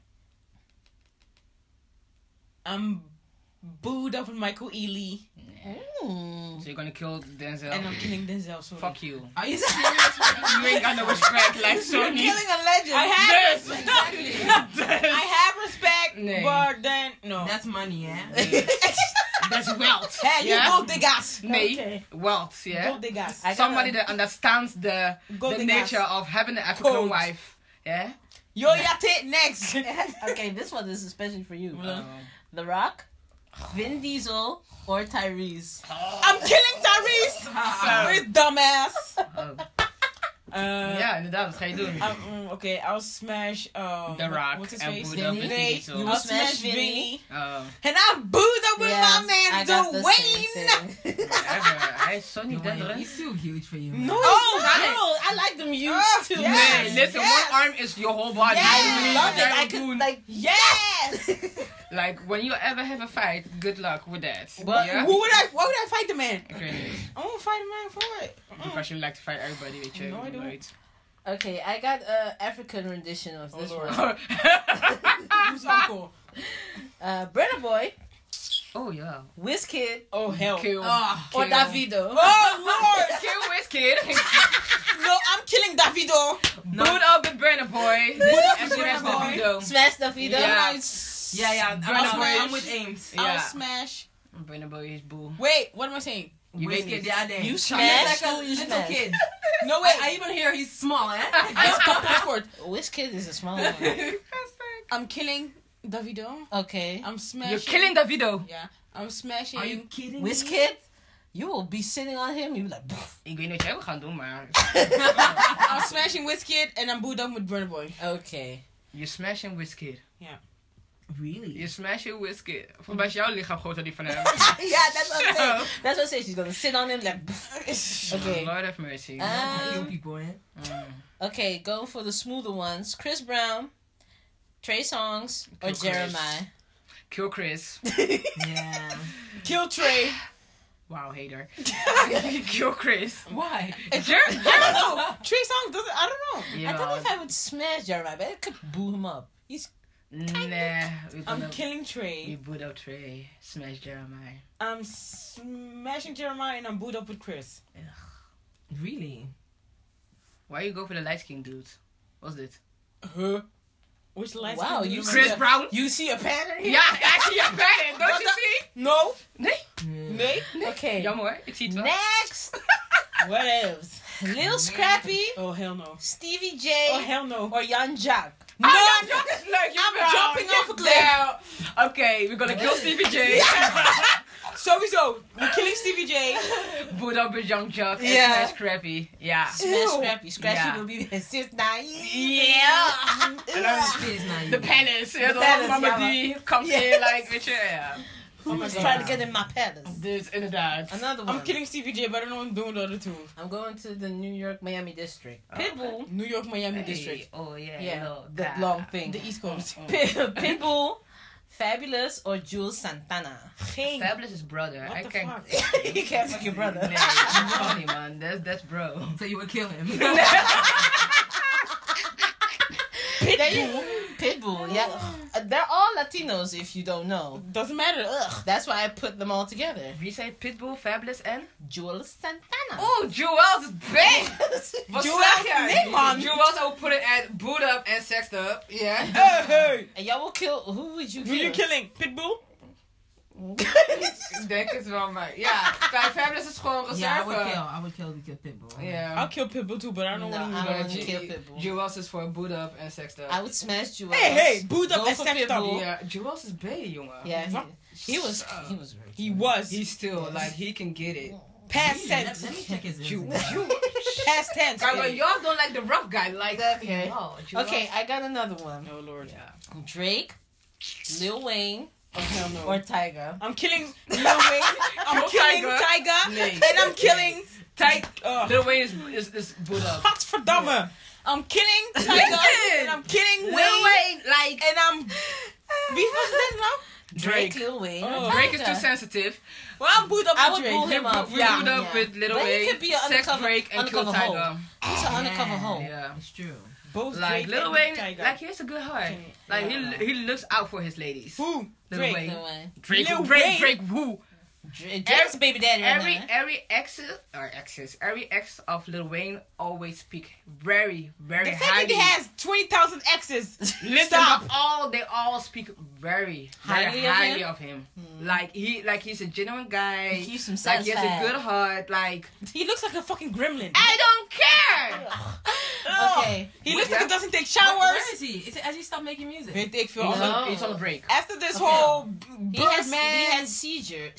[2.65, 3.03] I'm
[3.63, 5.21] booed up with Michael Ealy,
[5.65, 6.61] mm.
[6.63, 7.71] So you're gonna kill Denzel?
[7.73, 8.63] and I'm killing Denzel.
[8.63, 8.81] Sorry.
[8.81, 9.29] Fuck you.
[9.37, 10.19] Are you serious?
[10.61, 12.17] You ain't got no respect like You're Sony.
[12.17, 12.95] killing a legend.
[12.95, 13.69] I have This.
[13.69, 15.03] respect.
[15.05, 16.43] I have respect, Nee.
[16.43, 17.45] but then no.
[17.47, 18.21] That's money, yeah?
[19.51, 20.19] That's wealth.
[20.23, 20.69] hey, you yeah?
[20.69, 21.41] gold diggers.
[21.43, 22.05] Nee, Okay.
[22.13, 22.89] wealth, yeah?
[22.91, 23.37] Gold diggers.
[23.55, 25.93] Somebody that understands the Gold the diggers.
[25.93, 27.11] nature of having an African Code.
[27.11, 27.57] wife.
[27.85, 28.13] Yeah?
[28.55, 29.75] Yo, Yate next.
[30.31, 31.79] okay, this one is especially for you.
[31.83, 32.03] Uh,
[32.53, 33.05] The Rock,
[33.75, 35.83] Vin Diesel, or Tyrese.
[35.91, 38.07] I'm killing Tyrese.
[38.07, 39.17] With dumbass.
[39.37, 39.57] Oh.
[40.55, 42.03] Uh, ja, inderdaad, wat ga je doen?
[42.03, 45.09] Um, mm, okay, I'll smash um, The Rock What's his en face?
[45.09, 45.49] Buddha Vinny?
[45.49, 45.99] met Diesel.
[45.99, 46.93] You I'll smash smash Vinny?
[46.93, 47.21] Vinny.
[47.33, 50.91] Oh, And I'm booed up with Yeah, my man I got the same Dwayne.
[50.93, 51.17] thing.
[51.17, 51.95] whatever.
[52.05, 52.95] Hij is zo niet Dwayne.
[52.97, 53.93] He's too huge for you.
[53.97, 54.93] No, Oh, he's not.
[54.93, 56.41] no, I like them huge Oh, too.
[56.41, 56.83] yes.
[56.85, 57.49] Nee, listen, Yes.
[57.51, 58.57] one arm is your whole body.
[58.57, 58.67] Yes.
[58.69, 59.47] I love it.
[59.47, 60.92] I Jared could like Yes.
[61.93, 64.49] Like, when you ever have a fight, good luck with that.
[64.65, 65.05] But yeah?
[65.05, 65.49] Who would I?
[65.53, 66.41] Why would I fight the man?
[66.49, 67.11] Ik weet niet.
[67.17, 68.39] I won't fight a man for it.
[68.51, 68.63] Mm.
[68.65, 70.09] Because you like to fight everybody, weet je.
[70.09, 70.43] No, I don't.
[70.43, 70.73] Nooit.
[71.27, 73.97] Okay, I got a African rendition of this Oh, Lord.
[73.99, 74.17] one.
[75.51, 76.13] Who's uncle?
[77.01, 77.93] Uh, Burna Boy,
[78.75, 79.23] oh, ja.
[79.37, 80.57] Wizkid, Oh hell.
[80.59, 80.81] Kill.
[80.83, 81.53] Oh, or Kill.
[81.59, 82.15] Davido.
[82.17, 83.21] Oh lord.
[83.21, 83.99] Kill Wizkid.
[85.03, 86.39] No, I'm killing Davido.
[86.65, 88.17] Boot up with Burna Boy.
[88.51, 89.37] up En with de rest Burna Boy.
[89.43, 89.63] Davido.
[89.63, 90.31] Smash Davido.
[90.39, 90.73] Yeah.
[91.35, 91.69] Yeah, yeah.
[91.89, 92.43] I'm, I'm, Boy.
[92.43, 93.13] I'm with Ames.
[93.19, 94.09] I'll smash.
[94.45, 95.39] Burna Boy is boel.
[95.39, 96.31] Wait, what am I saying?
[96.55, 97.07] You Whiskey, weet niet.
[97.07, 97.45] yeah, then.
[97.45, 98.89] You He's smash, like a you little smash?
[98.89, 99.15] kid.
[99.65, 100.03] No Wait, wait.
[100.03, 101.21] I even hear he's small, eh?
[101.33, 102.45] I got passport.
[102.67, 103.75] Wizkid is a small one.
[104.91, 105.53] I'm killing
[105.87, 106.29] Davido.
[106.53, 107.01] Okay.
[107.05, 107.51] I'm smashing.
[107.53, 108.47] You're killing Davido.
[108.49, 109.61] Yeah, I'm smashing.
[109.61, 110.31] Are you kidding me?
[111.33, 112.55] Wizkid, you will be sitting on him.
[112.55, 114.49] You'll be like, "Pff." Ik weet niet wat jij wil gaan doen, maar...
[115.71, 117.93] I'm smashing Wizkid and I'm booed up with Burna Boy.
[118.03, 118.65] okay.
[118.91, 119.99] You're smashing Wizkid.
[120.19, 120.37] Yeah.
[121.19, 121.53] Really?
[121.53, 122.67] You're smashing Wizkid.
[122.77, 124.15] Volgens mij is jouw lichaam groter dan die van hem.
[124.59, 125.67] yeah, that's what I'm saying.
[125.83, 126.25] That's what I'm saying.
[126.25, 127.19] She's gonna sit on him like.
[127.25, 128.45] "Pff." Okay.
[128.45, 129.17] Lord have mercy.
[129.17, 130.35] kill Um, people, eh?
[130.57, 130.85] Mm.
[131.19, 132.95] okay, go for the smoother ones.
[132.95, 133.71] Chris Brown,
[134.63, 135.83] Trey Songz, or Kill Chris.
[135.83, 136.47] Jeremih.
[137.11, 137.79] Kill Chris.
[138.47, 138.97] Yeah.
[139.45, 140.11] Kill Trey.
[140.93, 141.49] Wow, hater.
[142.47, 143.25] Kill Chris.
[143.31, 143.73] Why?
[143.93, 145.17] Jer- I don't know.
[145.25, 145.97] Trey Songz doesn't.
[145.97, 146.59] I don't know.
[146.59, 146.69] Yeah.
[146.69, 149.31] I don't know if I would smash Jeremih, but it could boo him up.
[149.49, 149.69] He's
[150.15, 150.91] Nah, we're
[151.27, 152.37] I'm gonna killing we Trey.
[152.45, 154.35] boot up Trey, smash Jeremih.
[154.61, 157.63] I'm smashing Jeremih and I'm booed up with Chris.
[158.83, 159.27] Really?
[160.49, 161.79] Why you go for the light skin dudes?
[162.21, 162.59] What's this?
[163.17, 163.41] Huh?
[164.15, 164.61] Which lights?
[164.61, 165.67] Wow, you Chris see a- Brown?
[165.71, 166.73] You see a pattern here?
[166.73, 167.99] Yeah, actually, you're bad.
[167.99, 168.69] Don't you see?
[168.75, 169.15] No.
[169.39, 169.61] Nee.
[169.87, 170.43] Nee.
[170.69, 171.01] Okay.
[171.03, 171.85] Jammer hoor, ik zie het wel.
[171.85, 172.51] Next,
[173.29, 173.89] What else?
[174.21, 175.97] Lil Scrappy, Oh hell no.
[175.99, 177.49] Stevie J, Oh hell no.
[177.53, 178.31] or Yung Joc.
[178.59, 178.69] No.
[178.69, 179.73] Ah, dat is leuk.
[179.75, 180.95] I'm jumping off a cliff.
[181.01, 183.41] Now, okay, we're gonna kill Stevie J.
[184.57, 185.23] Sowieso.
[185.41, 186.37] We're killing Stevie J.
[186.99, 188.33] Boot up with Young Chuck and Yeah.
[188.47, 189.11] Smash Scrappy.
[189.21, 189.49] Yeah.
[189.51, 189.89] Smash Ew.
[189.89, 190.31] Scrappy.
[190.31, 190.77] Scrappy Yeah.
[190.77, 192.15] will be his sis naive.
[192.15, 193.37] Yeah.
[193.47, 194.63] It's not The you.
[194.63, 195.15] palace.
[195.15, 195.69] Ja, The toch?
[195.69, 196.83] Mama ja, D comes Yes.
[196.95, 197.97] in, like, weet je, ja.
[198.45, 198.81] Who was God.
[198.83, 199.89] trying to get in my palace?
[200.01, 200.91] Dus inderdaad.
[200.93, 201.37] Another one.
[201.37, 203.17] I'm killing Stevie J, but I don't know what I'm doing with the other two.
[203.39, 205.43] I'm going to the New York Miami district.
[205.55, 206.11] Pitbull.
[206.11, 207.29] New York, Miami Hey, district.
[207.33, 207.81] Oh, yeah.
[207.81, 208.59] Yeah, no, the that.
[208.59, 209.13] long thing.
[209.13, 209.77] The East oh, Coast.
[209.87, 210.27] Pit- oh.
[210.43, 210.97] Pitbull,
[211.63, 213.39] Fabolous, or Juelz Santana.
[213.75, 214.01] Geen.
[214.03, 214.85] Fabolous is brother.
[214.89, 215.47] What I the can fuck?
[215.95, 216.81] you can't fuck your brother.
[216.83, 218.19] Nee, that's funny, man.
[218.19, 219.01] That's, that's bro.
[219.19, 219.87] So you would kill him.
[223.23, 223.85] Pitbull.
[224.19, 224.89] Pitbull, yeah.
[225.45, 227.43] They're all Latinos if you don't know.
[227.53, 228.05] Doesn't matter.
[228.07, 228.43] Ugh.
[228.45, 229.93] That's why I put them all together.
[230.01, 232.75] Wie say Pitbull, Fabolous and Juelz Santana.
[232.79, 234.29] Oh, Juelz is big!
[234.91, 235.05] Wat
[236.21, 236.37] Juelz?
[236.37, 236.37] zeg jij?
[236.37, 236.37] Nee, man.
[236.37, 238.65] Juelz will put it at boot up and sexed up.
[238.69, 238.97] Yeah.
[239.13, 239.89] Hey, hey.
[239.97, 240.63] And y'all will kill.
[240.65, 241.43] Who would you Who kill?
[241.43, 241.93] you killing?
[241.93, 242.41] Pitbull?
[244.43, 245.75] Ik denk het wel, maar ja.
[245.91, 247.01] Kijk, Fabolous is gewoon reserve.
[247.01, 247.47] yeah, I would kill.
[247.49, 247.77] reserve.
[247.77, 248.83] I would kill the Pitbull.
[248.91, 249.21] Ja.
[249.23, 250.65] I'll kill Pitbull too, but I don't No, want I to.
[250.65, 251.59] don't wanna J- kill Pitbull.
[251.63, 253.31] Juelz is voor boot up en sexed up.
[253.33, 254.15] I would smash Juelz.
[254.17, 255.75] Hey, hey, boot up Go and for sex Pitbull.
[255.75, 255.81] up.
[255.81, 257.21] Ja, Juelz is B, jongen.
[257.25, 257.67] Yeah, Fuck.
[258.07, 258.45] he, he was.
[258.69, 258.93] He was.
[258.95, 259.71] Very He was.
[259.71, 261.33] He's still, like, he can get it.
[261.73, 262.43] Past Let, tense.
[262.43, 263.71] let me check his Ju- Instagram.
[264.27, 264.83] Past tense.
[264.83, 266.29] Kijk, maar y'all don't like the rough guy.
[266.31, 267.09] Like, Okay.
[267.09, 268.89] no, Okay, I got another one.
[268.93, 269.31] Oh lord.
[269.31, 269.51] Yeah.
[269.85, 270.35] Drake,
[271.21, 272.61] Lil Wayne, Oh hell no.
[272.69, 273.39] or Tyga.
[273.41, 274.19] I'm killing Lil
[274.51, 274.63] Wayne.
[275.09, 275.79] I'm killing Tiger.
[275.85, 276.19] Tyga.
[276.31, 276.61] Nee.
[276.69, 277.43] And I'm killing
[277.77, 278.05] Tyga.
[278.25, 280.03] uh, Lil Wayne is, is, is boot up.
[280.03, 280.91] Godverdamme.
[281.25, 282.37] I'm killing Tyga.
[282.37, 282.81] Listen.
[282.81, 283.85] And I'm killing Lil Wayne.
[283.85, 284.99] Wayne, like, And I'm.
[285.97, 286.75] Wie was that now?
[287.15, 287.55] Drake, Drake.
[287.69, 288.05] Lil Wayne.
[288.07, 288.31] Oh.
[288.33, 289.39] Drake is too sensitive.
[289.79, 290.75] Well, I'm booed up I with would Drake.
[290.81, 291.31] boo him up.
[291.31, 291.59] We Yeah.
[291.59, 291.95] boot up Yeah.
[292.01, 294.33] with Lil But he Wayne, could be an sex undercover- Drake, and kill undercover hoe.
[294.35, 294.59] Tyga.
[294.85, 295.81] He's an undercover hoe.
[295.81, 296.15] Yeah.
[296.17, 296.57] It's true.
[296.93, 298.19] Both Like Drake Lil and Wayne, Tyga.
[298.19, 299.13] like he has a good heart.
[299.49, 299.93] Like Yeah.
[299.99, 301.37] he he looks out for his ladies.
[301.37, 301.69] Who?
[301.91, 302.15] Lil Drake.
[302.15, 302.31] Wayne.
[302.31, 302.73] Lil Wayne.
[302.81, 303.61] Drake, Lil Drake, Wayne?
[303.61, 304.21] Drake, who?
[304.73, 306.27] Dra- Drake's baby daddy right Every now.
[306.31, 310.33] every exes or exes, every ex of Lil Wayne always speak
[310.63, 313.59] very very The fact that he has 20,000 exes.
[313.83, 314.43] Listen, Stop.
[314.51, 315.69] all they all speak
[316.01, 317.49] very very Highly of highly him?
[317.49, 317.87] of him.
[317.99, 318.27] Hmm.
[318.27, 320.15] Like he like he's a genuine guy.
[320.15, 321.91] He keeps him like he has a good heart.
[321.91, 323.71] Like He looks like a fucking gremlin.
[323.75, 325.09] I don't care.
[326.19, 326.49] Okay.
[326.63, 326.97] He looks Yeah.
[326.97, 327.81] like he doesn't take Where- showers.
[327.81, 328.39] Where is he?
[328.49, 329.55] Is it, has he stopped making music?
[329.55, 330.07] Weet ik veel.
[330.11, 330.31] He's, No.
[330.31, 331.05] on, he's on break.
[331.09, 331.65] After this Okay.
[331.65, 332.09] whole
[332.53, 334.11] He has, Birdman, he had seizure,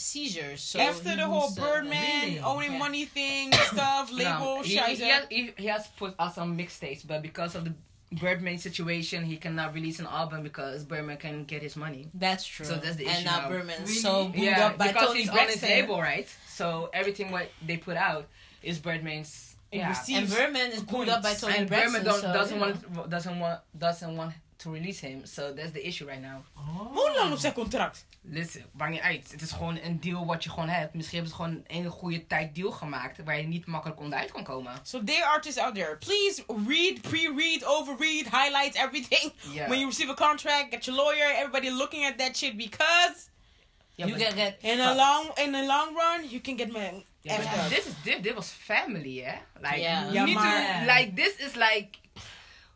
[0.44, 0.62] seizures.
[0.62, 2.40] So after the whole uh, Birdman Really?
[2.40, 2.78] owning Yeah.
[2.80, 7.06] money thing, stuff, label, No, he, he, has, he, he has put out some mixtapes,
[7.08, 7.74] but because of the
[8.12, 12.08] Birdman situation, he cannot release an album because Birdman can get his money.
[12.14, 12.66] That's true.
[12.66, 13.50] So that's the and issue now now.
[13.50, 13.94] Birdman's Really?
[14.02, 15.70] so booed yeah, up by because Tony he's on his Braxton.
[15.70, 16.28] label, right?
[16.48, 18.28] So everything what they put out
[18.62, 19.50] is Birdman's.
[19.72, 22.04] Yeah, receive- And Birdman is booed up by Tony and Braxton.
[22.04, 25.26] Birdman so, doesn't you want doesn't want doesn't want to release him.
[25.26, 26.44] So that's the issue right now.
[26.56, 28.06] Hoe lang op zijn contract?
[28.26, 29.32] Listen, maakt niet uit.
[29.32, 30.94] Het is gewoon een deal wat je gewoon hebt.
[30.94, 34.44] Misschien hebben ze gewoon een goede tijd deal gemaakt waar je niet makkelijk onderuit kan
[34.44, 34.74] komen.
[34.84, 35.98] So there are artists out there.
[35.98, 39.32] Please read, pre-read, overread, highlight everything.
[39.54, 39.68] Yeah.
[39.68, 43.30] When you receive a contract, get your lawyer, everybody looking at that shit because
[43.96, 47.70] you can get in a long in the long run you can get up.
[47.70, 49.34] dit is dit, dit was family, hè?
[49.62, 50.04] Like Ja.
[50.12, 51.90] you need maar- to like this is like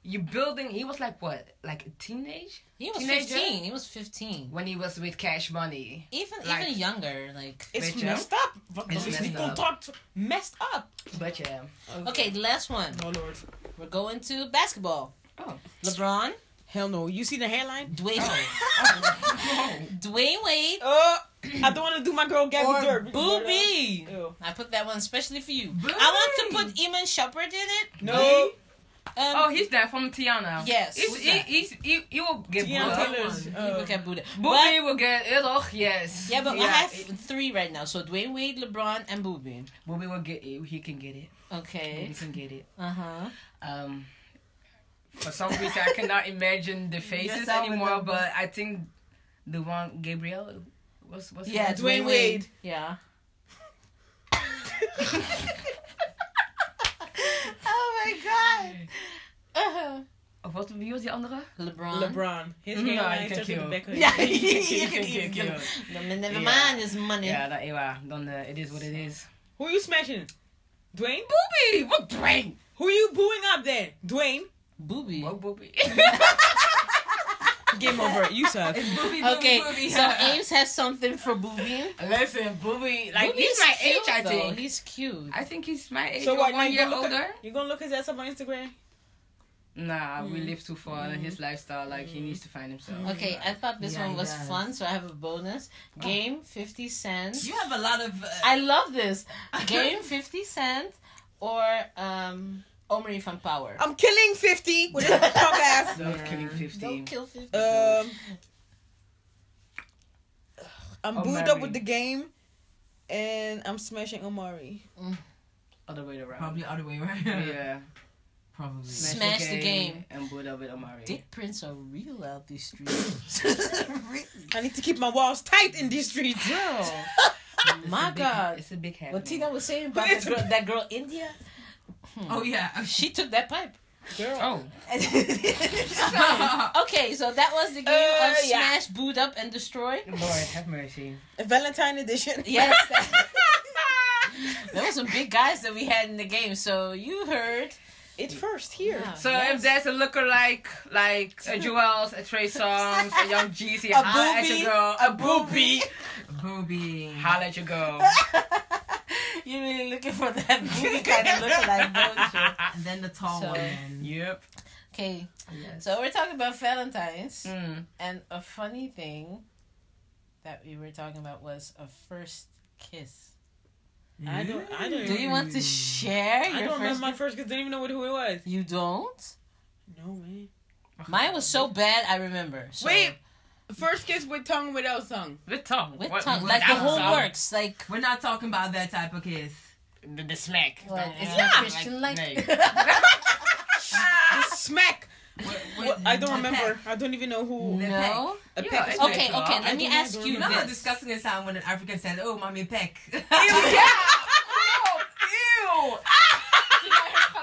[0.08, 0.70] you building.
[0.70, 3.36] He was like what, like a teenage He was Teenager?
[3.36, 3.64] 15.
[3.64, 4.52] He was 15.
[4.52, 6.08] when he was with Cash Money.
[6.12, 7.18] Even Like- even younger.
[7.36, 8.52] Like It's Weet messed up.
[8.90, 9.56] It's is die messed up.
[9.58, 10.90] contract messed up?
[11.20, 11.62] But yeah,
[12.10, 12.92] okay, the last one.
[13.04, 13.36] Oh lord.
[13.78, 15.14] We're going to basketball.
[15.40, 15.54] Oh.
[15.84, 16.32] LeBron,
[16.68, 17.08] Hell no.
[17.08, 17.88] You see the hairline?
[17.96, 18.18] Dwayne.
[18.20, 19.14] Oh.
[19.50, 19.72] Oh,
[20.06, 20.80] Dwyane Wade.
[20.82, 21.18] Oh,
[21.64, 23.14] I don't want to do my girl Gabby Or Dirt.
[23.14, 24.08] Booby.
[24.42, 25.68] I put that one especially for you.
[25.70, 25.94] Booby.
[25.98, 27.88] I want to put Iman Shumpert in it.
[28.02, 28.50] No.
[29.16, 30.66] Um, Oh, he's there from Teyana.
[30.68, 30.96] Yes.
[30.98, 33.16] He's, he, he's, he, he will get Teyana Buddha.
[33.16, 33.46] Taylor's.
[33.46, 34.22] he uh, will get Buddha.
[34.38, 35.42] Booby But- will get it.
[35.44, 36.30] Oh, yes.
[36.32, 37.86] yeah, but I have it- three right now.
[37.86, 39.64] So Dwyane Wade, LeBron, and Booby.
[39.86, 40.64] Booby will get it.
[40.66, 41.30] He can get it.
[41.52, 42.06] Okay.
[42.10, 42.66] He can get it.
[42.78, 43.30] Uh huh.
[43.62, 44.06] Um,
[45.16, 48.02] for some reason, I cannot imagine the faces Yes, anymore.
[48.04, 48.82] But I think
[49.48, 50.54] the one Gabriel
[51.10, 52.46] was was Yeah, Dwyane Wade.
[52.62, 52.98] Yeah.
[58.64, 59.98] oh my god.
[59.98, 60.00] Uh-huh.
[60.54, 61.44] Wat wie was die andere?
[61.58, 62.00] LeBron.
[62.00, 62.54] LeBron.
[62.62, 63.70] His No, hairline you can starts at the kill.
[63.70, 64.30] back of his Yeah, head.
[64.30, 65.46] you can kill, eat kill.
[65.46, 65.62] them.
[65.94, 66.52] No, but never Yeah.
[66.70, 67.28] mind his money.
[67.28, 69.26] Ja, dat, ja dan uh, it is what it is.
[69.58, 70.26] Who you smashing?
[70.96, 71.24] Dwayne?
[71.28, 72.56] Booby, what Dwayne?
[72.78, 73.90] Who you booing up there?
[74.06, 74.44] Dwayne?
[74.80, 75.22] Booby.
[75.24, 75.72] What Booby?
[77.80, 78.32] Game over.
[78.32, 78.76] You suck.
[78.78, 79.90] It's booby, booby, Okay, booby.
[79.90, 81.84] so Ames has something for Booby.
[82.08, 84.30] Listen, Booby, like Booby's he's my cute, age, I though.
[84.30, 84.60] think.
[84.60, 85.30] He's cute.
[85.34, 86.54] I think he's my age So what?
[86.54, 87.16] one year older.
[87.16, 88.70] At, you gonna look his ass up on Instagram?
[89.76, 90.46] Nah, we Mm.
[90.48, 91.88] live too far in his lifestyle.
[91.88, 92.98] Like he needs to find himself.
[93.12, 94.48] Okay, I thought this Yeah, one was does.
[94.48, 95.70] fun, so I have a bonus.
[96.00, 97.44] Game 50 Cent.
[97.44, 98.24] You have a lot of.
[98.24, 99.26] Uh, I love this.
[99.68, 100.96] Game 50 Cent
[101.40, 101.64] or
[101.96, 103.76] um Omari van Power.
[103.80, 106.00] I'm killing 50 with his punk ass.
[106.00, 106.28] Love Yeah.
[106.28, 106.80] killing fifty.
[106.80, 107.58] Don't kill 50.
[107.58, 108.10] Um,
[111.04, 112.26] I'm Oh, booed up with the game,
[113.10, 114.84] and I'm smashing Omari.
[115.88, 116.40] Other way around.
[116.40, 117.26] probably other way around.
[117.26, 117.80] Yeah.
[118.58, 118.90] Probably.
[118.90, 120.04] Smash the game.
[120.10, 121.04] and Buddha with Omari.
[121.06, 123.44] Dick prints are real out these streets.
[124.10, 124.26] really?
[124.56, 126.48] I need to keep my walls tight in these streets.
[126.50, 126.92] Girl.
[127.88, 128.58] My a big- God.
[128.58, 129.14] it's a big hat.
[129.14, 131.30] What Tina was saying about that girl, that girl India,
[132.30, 132.84] Oh yeah.
[132.86, 133.76] she took that pipe.
[134.18, 134.40] Girl.
[134.42, 134.64] Oh,
[136.84, 138.80] okay, so that was the game Uh, of yeah.
[138.80, 140.00] Smash, Boot Up, and Destroy.
[140.08, 140.22] Lord
[140.54, 141.16] have mercy.
[141.44, 142.42] Valentine edition.
[142.46, 142.74] Yes.
[144.74, 147.76] there were some big guys that we had in the game, so you heard.
[148.18, 149.00] it first here.
[149.04, 149.14] Yeah.
[149.16, 149.56] So Yes.
[149.56, 154.38] if there's a lookalike like a Juelz, a Trey Songz, a Young Jeezy, A holla
[154.38, 155.84] at booby, your girl, a booby.
[156.42, 157.08] Booby.
[157.22, 158.00] holla at your girl.
[159.48, 162.40] You're really looking for that movie kind of look like, don't you?
[162.76, 164.00] And then the tall So- one.
[164.04, 164.44] Yep.
[164.94, 165.28] Okay,
[165.62, 165.84] Yes.
[165.84, 167.86] so we're talking about Valentine's, Mm.
[168.00, 169.44] and a funny thing
[170.44, 172.48] that we were talking about was a first
[172.80, 173.32] kiss.
[174.28, 174.66] I don't.
[174.74, 175.06] I don't.
[175.06, 177.46] Do you want to share I your don't remember my first kiss.
[177.46, 178.40] I didn't even know who it was.
[178.46, 179.36] You don't?
[180.04, 180.50] No way.
[181.08, 182.68] Mine was so bad, I remember.
[182.72, 183.14] So, Wait.
[183.76, 185.40] First kiss with tongue without tongue.
[185.48, 185.98] With tongue.
[185.98, 187.12] with What- tongue, with like the whole tongue.
[187.12, 189.52] works, like We're not talking about that type of kiss.
[190.16, 190.84] The, the smack.
[190.88, 191.06] what?
[191.08, 192.18] Like, Is yeah, that Christian like?
[192.18, 192.36] nee.
[194.36, 195.10] Just smack.
[195.38, 196.00] With- What?
[196.06, 196.76] I don't remember.
[196.76, 196.88] peck.
[196.88, 197.76] I don't even know who.
[197.78, 198.38] no.
[198.56, 199.58] A Yeah, peck Okay, Peck, okay.
[199.58, 200.70] I Let me ask you You know how this.
[200.70, 203.20] disgusting it sounds when an African says, "Oh, mommy peck." Ew,
[205.36, 205.98] ew.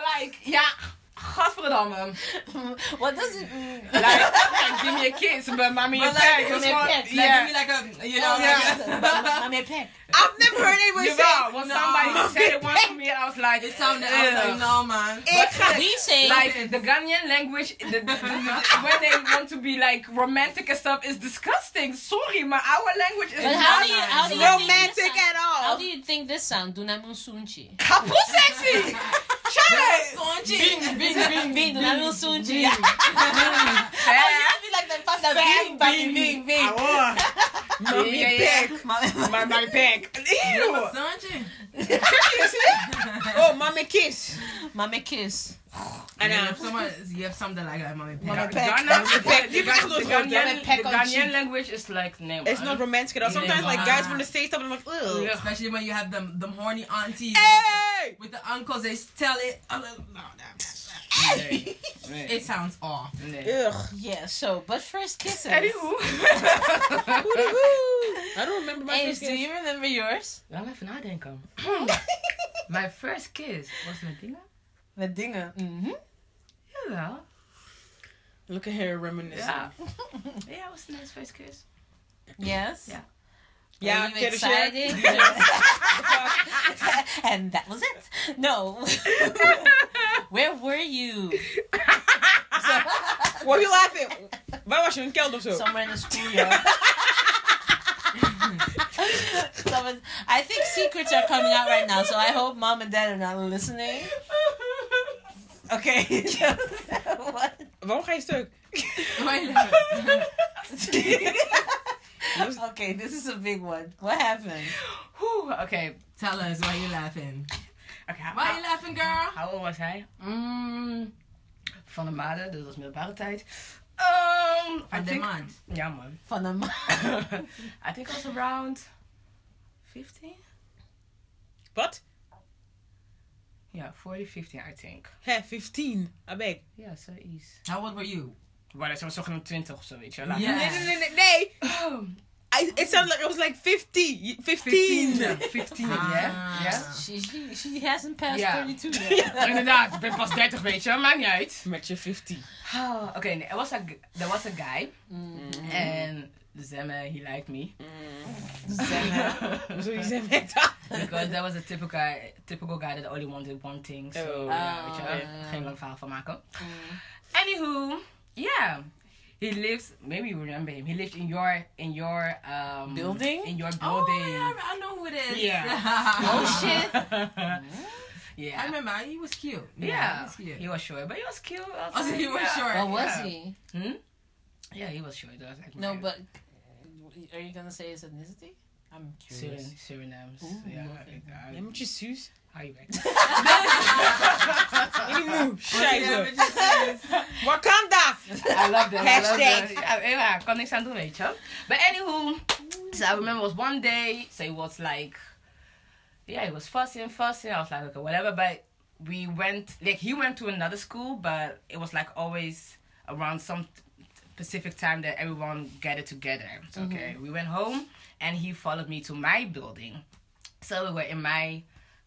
[0.02, 0.62] Like, ja,
[1.34, 2.14] gadverdamme.
[2.98, 3.80] what does it mean?
[3.92, 6.48] Like, like, give me a kiss, but mommy But is like, back.
[6.48, 7.38] give me a peck, Like, yeah.
[7.38, 7.70] give me like
[8.04, 9.40] a, you know, Oh, like yeah.
[9.40, 9.90] a, I'm a peck.
[10.16, 11.22] I've never heard anyone say.
[11.22, 11.74] Jawel, want No.
[11.74, 14.08] somebody said it once to me I was like, it sounded.
[14.08, 15.22] I was like, no, man.
[15.78, 19.78] We say Like the Ghanaian language, the, the, the, the- when they want to be
[19.78, 21.92] like romantic and stuff, is disgusting.
[21.94, 24.94] Sorry, but our language is But how not do you how do you romantic think
[24.94, 25.62] this sound, at all.
[25.62, 26.74] How do you think this sound?
[26.74, 27.76] Dunamunsunchi.
[27.76, 28.96] kapot sexy.
[29.54, 30.10] Try
[30.46, 32.62] Bing, Bing bing bing Dunamunsunchi.
[32.62, 32.74] Yeah.
[32.74, 32.80] it.
[34.06, 36.70] I be like that fuck that bing bing bing bing.
[37.80, 38.66] Mommy Yeah, yeah.
[39.66, 40.03] peck.
[40.12, 41.22] My my back.
[41.88, 41.98] Ew.
[43.36, 44.38] Oh, mommy kiss.
[44.74, 45.56] Mama kiss.
[46.20, 48.52] And you uh, someone, you have something like that, mommy Mommy peck.
[48.52, 48.76] peck.
[48.76, 49.48] Ghana, Mommy peck.
[49.48, 50.04] the, Give the, the.
[50.04, 53.30] Ghanaian, peck the Ghanaian language is like nee, it's not romantic at all.
[53.30, 53.66] Sometimes Yeah.
[53.66, 55.22] like guys from the states, I'm like, ugh.
[55.24, 55.30] Yeah.
[55.32, 58.16] Especially when you have them, them horny aunties Hey.
[58.20, 58.82] with the uncles.
[58.84, 59.60] They tell it.
[59.70, 59.80] oh,
[60.14, 60.20] no,
[61.28, 61.76] no, no, Nee.
[62.28, 62.34] no.
[62.34, 63.14] It sounds off.
[63.24, 63.88] Ugh.
[63.96, 64.26] Yeah.
[64.26, 65.50] So, but first kisses.
[65.50, 65.94] Anywho.
[68.36, 70.40] I don't remember my Ace, first do you remember yours?
[70.50, 71.38] Laat me even nadenken.
[72.68, 74.38] My first kiss was met Dina.
[74.96, 75.52] Met dingen.
[75.56, 75.94] Mhm.
[76.88, 77.18] Jawel.
[78.48, 79.46] Look at her reminiscing.
[79.46, 79.70] Ja.
[80.48, 81.64] Ja, was een nice first kiss.
[82.38, 82.86] Yes.
[82.88, 83.00] Yeah.
[83.80, 84.92] Yeah, Are you get excited?
[87.32, 88.36] and that was it.
[88.38, 88.78] No.
[90.30, 91.32] Where were you?
[93.44, 94.08] What are you laughing?
[94.64, 95.00] Waar was je?
[95.02, 95.52] Een kelder of zo?
[95.56, 96.52] Somewhere in the schoolyard.
[100.28, 103.16] I think secrets are coming out right now, so I hope mom and dad are
[103.16, 104.00] not listening.
[105.72, 106.24] Okay.
[107.32, 107.60] what?
[107.82, 108.48] Waarom ga je stuk?
[108.72, 109.52] Wait a
[110.04, 110.26] minute.
[112.70, 113.92] okay, this is a big one.
[114.00, 114.66] What happened?
[115.18, 115.94] Whew, okay.
[116.18, 117.46] Tell us why you're laughing.
[118.10, 119.30] Okay, how, Why you laughing, girl?
[119.34, 120.06] how old was hij?
[120.18, 121.14] Mm,
[121.84, 123.40] van de maanden, dus dat was middelbare tijd.
[123.96, 125.62] Um, I Van de think, maand.
[125.72, 126.18] Ja man.
[126.24, 126.62] Van een
[127.88, 128.88] I think I was around
[129.92, 130.32] 15?
[131.72, 132.02] Wat?
[133.70, 135.08] Yeah, 40, 15 I think.
[135.20, 136.14] Hé, 15.
[136.30, 136.56] I beg.
[136.74, 137.46] Ja, zoiets.
[137.62, 138.34] How old were you?
[138.74, 140.22] Maar dat was toch een 20 of zo, weet je.
[140.26, 140.36] Ja.
[140.36, 141.10] Nee, nee, nee, nee.
[141.10, 141.52] nee.
[142.60, 144.36] I, it sounded like it was like 50.
[144.42, 145.14] 15.
[145.16, 145.36] 15.
[145.50, 146.30] 15, ja.
[146.30, 146.62] Ah.
[146.64, 146.92] Ja.
[147.02, 148.52] She, she, she hasn't passed Ja.
[148.52, 149.34] 32 yet.
[149.48, 150.96] Inderdaad, ik ben pas 30, weet je.
[150.96, 151.62] Maakt niet uit.
[151.66, 152.36] Met je 50.
[152.74, 154.90] Oh, Oké, nee, er was a, g- there was a guy.
[155.08, 155.38] Mm.
[155.72, 156.24] And
[156.60, 157.72] Zemme, he liked me.
[157.78, 158.74] Mm.
[159.82, 160.72] Zo je zei met dat.
[161.00, 164.12] Because that was a typical guy, typical guy that only wanted one thing.
[164.14, 164.46] So, Oh.
[164.48, 165.20] ja, weet je wel.
[165.50, 166.40] Geen lang verhaal van maken.
[166.60, 166.68] Mm.
[167.32, 167.98] Anywho,
[168.34, 168.78] yeah.
[169.44, 170.86] He lives, maybe you remember him.
[170.86, 172.94] He lived in your, in your, um...
[172.94, 173.42] Building?
[173.46, 173.78] In your building.
[173.82, 174.32] Oh, building.
[174.32, 175.36] yeah, I know who it is.
[175.42, 175.64] Yeah.
[176.32, 176.88] Oh shit.
[178.36, 178.60] yeah.
[178.62, 178.90] I remember.
[179.04, 179.62] He was cute.
[179.76, 180.56] Yeah, he was cute.
[180.58, 181.60] he was short, but he was cute.
[181.60, 182.56] I was Oh, so he was yeah.
[182.58, 182.74] short.
[182.76, 183.24] What was Yeah.
[183.24, 183.56] he?
[183.72, 183.92] Hmm?
[184.74, 185.34] Yeah, he was short.
[185.44, 186.18] I was like, No, but
[187.34, 188.52] are you gonna say his ethnicity?
[188.92, 189.74] I'm Surin, curious.
[189.86, 190.42] Surinames.
[190.42, 190.86] Ooh, yeah.
[191.02, 191.22] okay.
[191.28, 191.76] I, Ja, met
[192.54, 192.88] je how you back?
[195.18, 195.54] Ik moe.
[195.58, 196.00] Scheiße.
[196.00, 196.24] Yeah,
[197.44, 198.16] Wakanda.
[198.46, 199.06] I love that.
[199.06, 199.40] Hashtag.
[199.40, 200.02] I love that.
[200.02, 201.34] Ja, ja, kan ah, niks aan doen, weet je.
[201.68, 202.38] But anywho,
[202.92, 205.18] so I remember it was one day, so it was like,
[206.26, 207.52] yeah, it was fussing, fussing.
[207.52, 208.32] I was like, okay, whatever.
[208.32, 208.62] But
[209.06, 213.66] we went, like, he went to another school, but it was like always around some
[214.34, 216.50] specific time that everyone gathered together.
[216.70, 217.22] So, okay, mm-hmm.
[217.22, 217.86] we went home,
[218.20, 220.02] and he followed me to my building.
[220.60, 221.62] So we were in my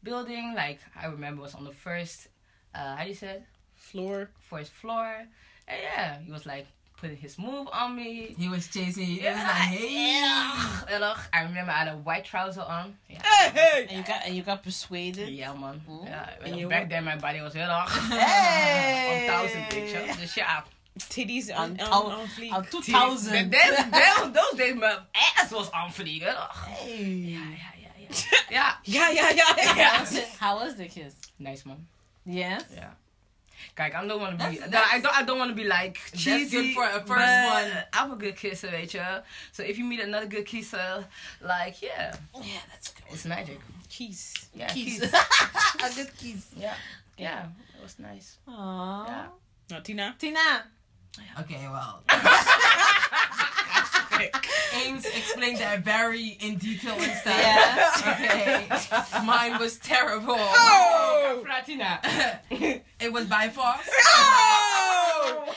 [0.07, 2.27] building, like, I remember was on the first,
[2.73, 3.43] uh, how do you say it?
[3.75, 4.29] Floor.
[4.49, 5.07] first floor.
[5.67, 6.65] And yeah, he was like
[6.99, 8.33] putting his move on me.
[8.39, 9.19] He was chasing you.
[9.21, 10.21] He was Yeah, like, hey.
[10.23, 11.19] ugh, ugh.
[11.33, 12.95] I remember I had a white trouser on.
[13.09, 13.81] Yeah, Hey, hey.
[13.89, 15.29] And you got and you got persuaded.
[15.29, 15.81] yeah man.
[15.89, 16.01] Ooh.
[16.05, 17.89] Yeah, And you back were- then my body was heel erg.
[17.89, 19.27] Hey.
[19.29, 20.03] 1000 picture.
[20.21, 20.63] Dus ja.
[21.13, 22.51] Titties On, on, on, on, on fleek.
[22.53, 23.31] on 2000.
[23.33, 24.97] Then, then, then, those days my
[25.37, 26.23] ass was on fleek.
[26.23, 27.03] Hey.
[27.03, 27.86] Yeah, yeah, yeah,
[28.51, 28.73] yeah.
[28.83, 29.09] yeah.
[29.11, 29.55] yeah, yeah.
[29.75, 30.27] ja, How was it?
[30.39, 31.13] How was the kiss?
[31.39, 31.85] Nice one.
[32.25, 32.59] Yeah.
[32.73, 32.91] Yeah.
[33.75, 34.57] Kijk, I don't want to be.
[34.57, 35.15] That's- that- I don't.
[35.17, 36.49] I don't want to be like cheesy.
[36.49, 37.71] good for a first but one.
[37.93, 39.21] I'm a good kisser, weet je.
[39.51, 41.05] So if you meet another good kisser,
[41.41, 43.05] like yeah, Yeah, that's good.
[43.13, 43.59] it's magic.
[43.89, 44.33] Kiss.
[44.53, 44.99] Yeah, Kiss.
[44.99, 45.13] kiss.
[45.83, 46.45] a good kiss.
[46.57, 46.75] Yeah,
[47.17, 47.45] yeah,
[47.77, 48.37] it was nice.
[48.47, 49.07] Aww.
[49.07, 49.25] Yeah.
[49.69, 50.15] Nou, Tina.
[50.17, 50.63] Tina.
[51.39, 52.03] Okay, well.
[54.85, 57.39] Ames explained that very in detail and stuff.
[57.39, 57.91] Yeah.
[58.13, 59.25] Okay.
[59.25, 60.35] Mine was terrible.
[60.37, 61.43] Oh!
[61.45, 61.99] Platina.
[62.99, 63.87] It was by force.
[64.07, 65.53] Oh!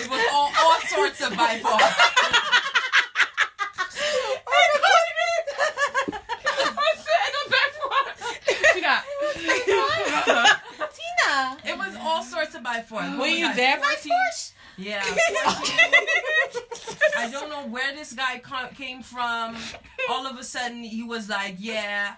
[0.00, 2.18] It was all, all sorts of by force.
[8.74, 9.02] Tina.
[10.96, 11.56] Tina.
[11.64, 13.16] It was all sorts of by force.
[13.18, 14.54] Were you there by force?
[14.78, 15.02] Yeah.
[17.18, 18.40] I don't know where this guy
[18.76, 19.56] came from.
[20.08, 22.14] All of a sudden, he was like, "Yeah,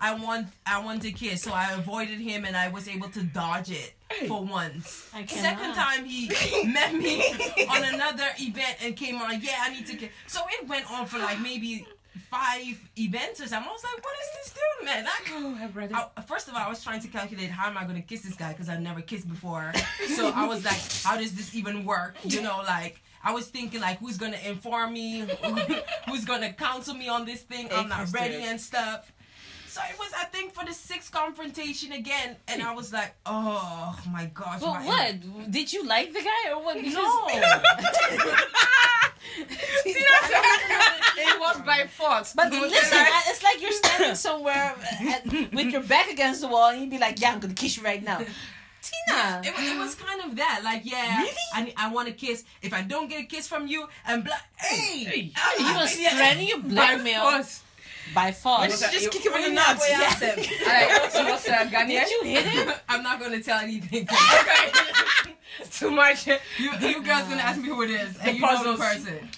[0.00, 3.22] I want, I want to kiss." So I avoided him, and I was able to
[3.22, 3.92] dodge it
[4.26, 5.10] for once.
[5.26, 6.28] Second time, he
[6.64, 7.22] met me
[7.68, 9.40] on another event and came on.
[9.42, 10.10] Yeah, I need to kiss.
[10.26, 11.86] So it went on for like maybe
[12.18, 13.68] five events or something.
[13.68, 15.94] I was like, "What is this dude, man?" I, Oh, my brother.
[16.16, 18.22] I, first of all, I was trying to calculate how am I going to kiss
[18.22, 19.72] this guy because I've never kissed before.
[20.16, 22.16] So I was like, how does this even work?
[22.24, 25.20] You know, like I was thinking like, who's going to inform me?
[26.08, 27.68] who's going to counsel me on this thing?
[27.72, 29.12] I'm not ready and stuff.
[29.68, 33.96] So it was, I think, for the sixth confrontation again, and I was like, oh
[34.10, 34.60] my gosh.
[34.60, 35.50] But my- what?
[35.52, 36.76] Did you like the guy or what?
[36.82, 37.26] No.
[37.28, 38.44] it
[41.56, 42.32] was by force.
[42.34, 44.74] But listen, like- it's like you're standing somewhere
[45.08, 47.76] at, with your back against the wall, and you'd be like, "Yeah, I'm gonna kiss
[47.76, 49.42] you right now." Tina.
[49.44, 51.36] It, it was kind of that, like, yeah, Really?
[51.52, 52.44] I, I want a kiss.
[52.62, 55.32] If I don't get a kiss from you, and blah, hey, Hey.
[55.36, 57.62] ah, He was threatening you, by blackmail force.
[58.14, 58.70] by force.
[58.70, 59.80] Was that- Just you- kick him in the nuts.
[59.82, 60.18] way out Yeah.
[60.20, 60.36] there.
[60.38, 61.88] Alright, so what's uh, Ghanaian?
[61.88, 62.72] Did you hit him?
[62.88, 64.08] I'm not gonna tell anything.
[64.08, 65.34] Okay.
[65.72, 66.26] Too much.
[66.28, 68.80] You, you girls gonna ask me who it is, and you know the puzzles.
[68.80, 69.28] person.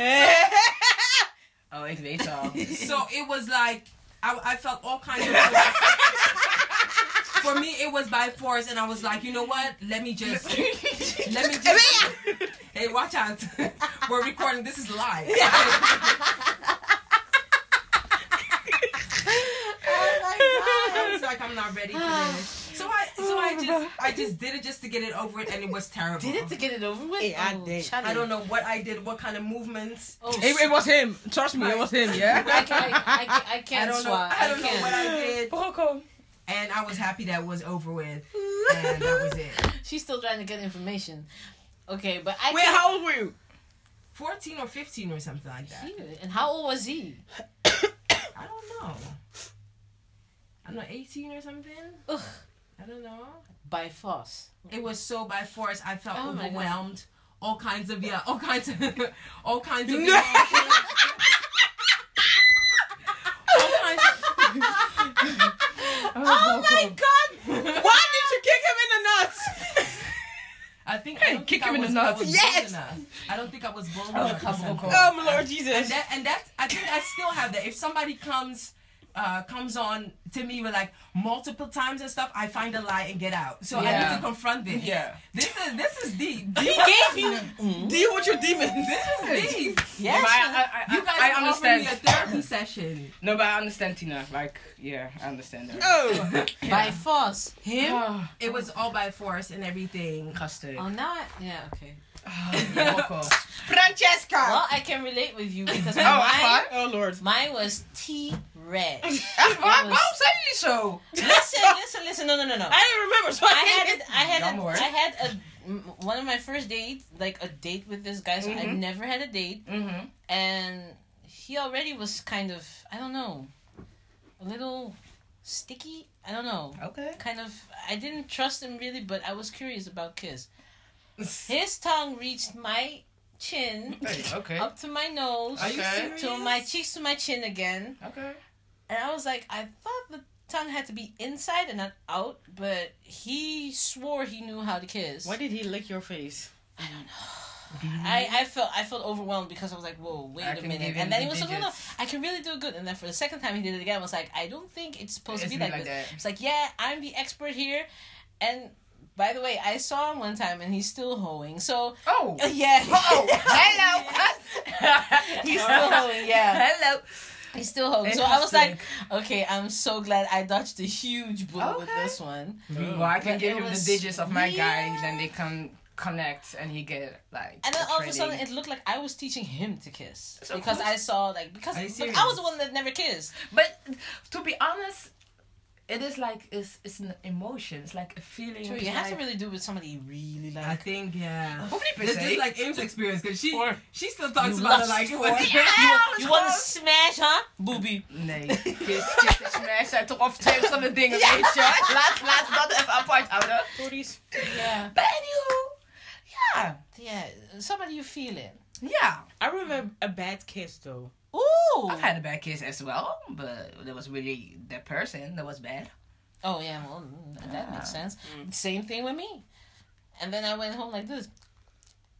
[1.72, 2.22] Oh, ik weet.
[2.88, 3.82] So it was like
[4.22, 5.34] I, I felt all kinds of.
[7.42, 9.74] For me, it was by force, and I was like, you know what?
[9.88, 10.44] Let me just,
[11.32, 11.88] let me just.
[12.74, 13.42] hey, watch out!
[14.10, 14.62] We're recording.
[14.62, 15.26] This is live.
[19.92, 20.98] Oh my god!
[20.98, 21.98] I was like, I'm not ready for
[22.36, 22.59] this.
[22.80, 25.40] So I so I oh, just I just did it just to get it over
[25.40, 26.20] it, and it was terrible.
[26.20, 27.22] Did it to get it over with?
[27.22, 27.84] Yeah, I Oh, did.
[27.84, 28.08] Charlie.
[28.08, 30.16] I don't know what I did, what kind of movements.
[30.22, 31.16] Oh, It, it was him.
[31.30, 32.10] Trust me, it was him.
[32.14, 32.42] Yeah.
[32.52, 34.12] I, can, I, I, can, I I can't don't know.
[34.14, 34.80] I don't know can't.
[34.82, 36.02] what I did, Boko.
[36.48, 38.24] and I was happy that it was over with,
[38.74, 39.50] and that was it.
[39.84, 41.26] She's still trying to get information.
[41.88, 42.76] Okay, but I Wait, can't.
[42.76, 43.34] how old were you?
[44.12, 45.90] Fourteen or fifteen or something like that.
[46.22, 47.16] And how old was he?
[47.64, 48.94] I don't know.
[50.66, 51.72] I'm not eighteen or something.
[52.08, 52.20] Ugh.
[52.82, 53.26] I don't know.
[53.68, 54.48] By force.
[54.70, 55.80] It was so by force.
[55.86, 57.04] I felt Oh overwhelmed.
[57.42, 58.76] All kinds of yeah, all kinds of
[59.44, 60.06] all kinds of No.
[60.06, 60.74] emotions.
[63.56, 64.24] all kinds of,
[66.12, 67.28] Oh, oh my god!
[67.46, 69.38] Why did you kick him in the nuts?
[70.86, 72.24] I think Hey, I don't kick think him I in the nuts.
[72.26, 72.74] Yes!
[73.28, 74.42] I don't think I was bold Oh, enough.
[74.42, 74.90] or come something.
[74.90, 74.94] on.
[74.94, 75.72] Oh my Lord Jesus.
[75.74, 77.64] and that and that I think I still have that.
[77.66, 78.72] If somebody comes
[79.14, 83.08] uh comes on to me with like multiple times and stuff, I find a lie
[83.10, 83.64] and get out.
[83.64, 84.84] So I need to confront this.
[84.84, 85.16] Yeah.
[85.34, 86.58] This is this is deep.
[86.58, 87.88] he gave you mm-hmm.
[87.88, 88.72] deal with your demons.
[88.72, 89.80] This is deep.
[89.98, 90.24] Yes.
[90.28, 91.82] I, I, I, You guys I are offering understand.
[91.82, 93.12] me a therapy session.
[93.22, 94.24] No, but I understand Tina.
[94.32, 95.80] Like, yeah, I understand that.
[95.82, 96.46] Oh.
[96.68, 97.54] By force.
[97.62, 97.92] Him?
[97.94, 100.32] Oh, It was all by force and everything.
[100.32, 100.76] custard.
[100.78, 101.94] Oh, now I, yeah, okay.
[102.26, 103.22] Ah, Boko.
[103.66, 104.34] Francesca.
[104.36, 106.66] Well, I can relate with you because Oh, mine, echt?
[106.72, 107.20] Oh Lord.
[107.22, 108.34] mine was T
[108.66, 109.00] red.
[109.60, 111.00] Waarom zijn jullie zo?
[111.12, 112.26] listen, listen, listen.
[112.26, 112.68] No, no, no, no.
[112.78, 113.32] I didn't remember.
[113.32, 114.02] So I, I had it.
[114.08, 115.28] I had a, I had a
[115.66, 118.40] m- one of my first dates, like a date with this guy.
[118.40, 118.78] So I Mhm.
[118.78, 120.06] never had a date, Mm-hmm.
[120.28, 120.82] and
[121.26, 123.46] he already was kind of I don't know,
[124.40, 124.94] a little
[125.42, 126.06] sticky.
[126.28, 126.74] I don't know.
[126.82, 127.12] Okay.
[127.18, 127.50] Kind of.
[127.88, 130.48] I didn't trust him really, but I was curious about kiss.
[131.48, 133.02] His tongue reached my
[133.38, 134.58] chin, Hey, okay.
[134.58, 136.12] up to my nose, Okay.
[136.18, 137.96] to my cheeks to my chin again.
[138.04, 138.32] Okay.
[138.90, 142.40] And I was like, I thought the tongue had to be inside and not out,
[142.54, 145.24] but he swore he knew how to kiss.
[145.24, 146.50] Why did he lick your face?
[146.78, 148.02] I don't know.
[148.04, 150.94] I, I felt I felt overwhelmed because I was like, whoa, wait I a minute.
[150.96, 151.70] And then he was like, no, no.
[152.00, 152.74] I can really do good.
[152.74, 154.68] And then for the second time he did it again, I was like, I don't
[154.68, 156.06] think it's supposed It's to be like, like this.
[156.08, 156.12] that.
[156.14, 157.86] It's like, yeah, I'm the expert here.
[158.40, 158.70] And
[159.16, 161.60] by the way, I saw him one time and he's still hoeing.
[161.60, 162.36] So, Oh.
[162.42, 162.82] uh, yeah.
[162.88, 165.42] Oh, hello.
[165.44, 166.70] he's still hoeing, yeah.
[166.72, 167.00] Hello.
[167.54, 168.12] He's still hoeing.
[168.12, 168.78] So I was Interesting.
[169.10, 172.60] like, okay, I'm so glad I dodged a huge bullet with this one.
[172.74, 175.70] Well, I can But give it him the digits of my guy, then they can
[175.96, 177.58] connect and he get like.
[177.64, 179.90] And then a all of a sudden, it looked like I was teaching him to
[179.90, 180.86] kiss So because cool.
[180.86, 183.32] I saw like because Are I was the one that never kissed.
[183.52, 183.78] But
[184.30, 185.10] to be honest,
[185.90, 187.82] it is like it's it's an emotion.
[187.84, 188.64] It's like a feeling.
[188.64, 190.66] True, you have to really do with somebody you really like.
[190.66, 191.68] I think yeah.
[191.72, 192.22] Oh, Niet per It's se.
[192.22, 195.40] just like Ames experience because she Or she still talks about it like it was.
[195.40, 195.52] it.
[195.54, 198.04] Yeah, you want, you want to smash, huh, booby?
[198.10, 198.46] Nee,
[198.86, 199.04] kiss,
[199.38, 201.60] kiss smash zijn toch of twee verschillende dingen, weet je?
[201.94, 203.62] Laat, laat dat even apart houden.
[203.76, 204.20] Tories.
[204.30, 205.58] Yeah, But anywho,
[206.54, 206.74] yeah.
[206.94, 207.22] yeah.
[207.58, 208.50] Somebody you feeling?
[208.80, 209.16] Yeah.
[209.42, 211.10] I remember a bad kiss though.
[211.34, 211.88] Ooh.
[211.88, 215.60] I've had a bad kiss as well, but that was really that person that was
[215.60, 215.88] bad.
[216.42, 217.74] Oh yeah, well mm, that Yeah.
[217.74, 218.16] makes sense.
[218.50, 219.44] Same thing with me.
[220.20, 221.28] And then I went home like this.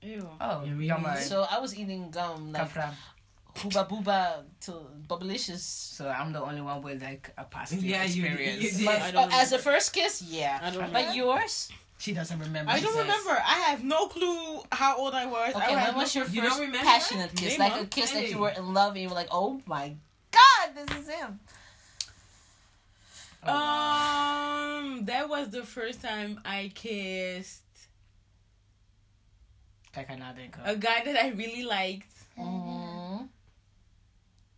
[0.02, 0.28] Ew.
[0.40, 1.14] Oh, Yeah.
[1.16, 2.94] So I was eating gum like Kafra.
[3.56, 5.58] Hubba Bubba till bubblicious.
[5.60, 8.62] So I'm the only one with like a positive Yeah, you- experience.
[8.62, 8.86] you did.
[8.86, 10.58] But I don't oh, as a first kiss, yeah.
[10.62, 11.14] I don't But remember.
[11.14, 11.70] yours?
[12.00, 12.72] She doesn't remember.
[12.72, 13.02] I don't says.
[13.02, 13.36] remember.
[13.44, 15.54] I have no clue how old I was.
[15.54, 17.50] Okay, I when was no- your You first don't passionate kiss?
[17.58, 17.86] Name Like a one.
[17.88, 19.94] kiss that you were in love and you were like, oh my
[20.32, 21.40] god, this is him.
[23.42, 27.62] Um, that was the first time I kissed
[29.94, 30.60] Kijk haar nadenken.
[30.64, 32.06] a guy that I really liked.
[32.38, 33.28] Mhm.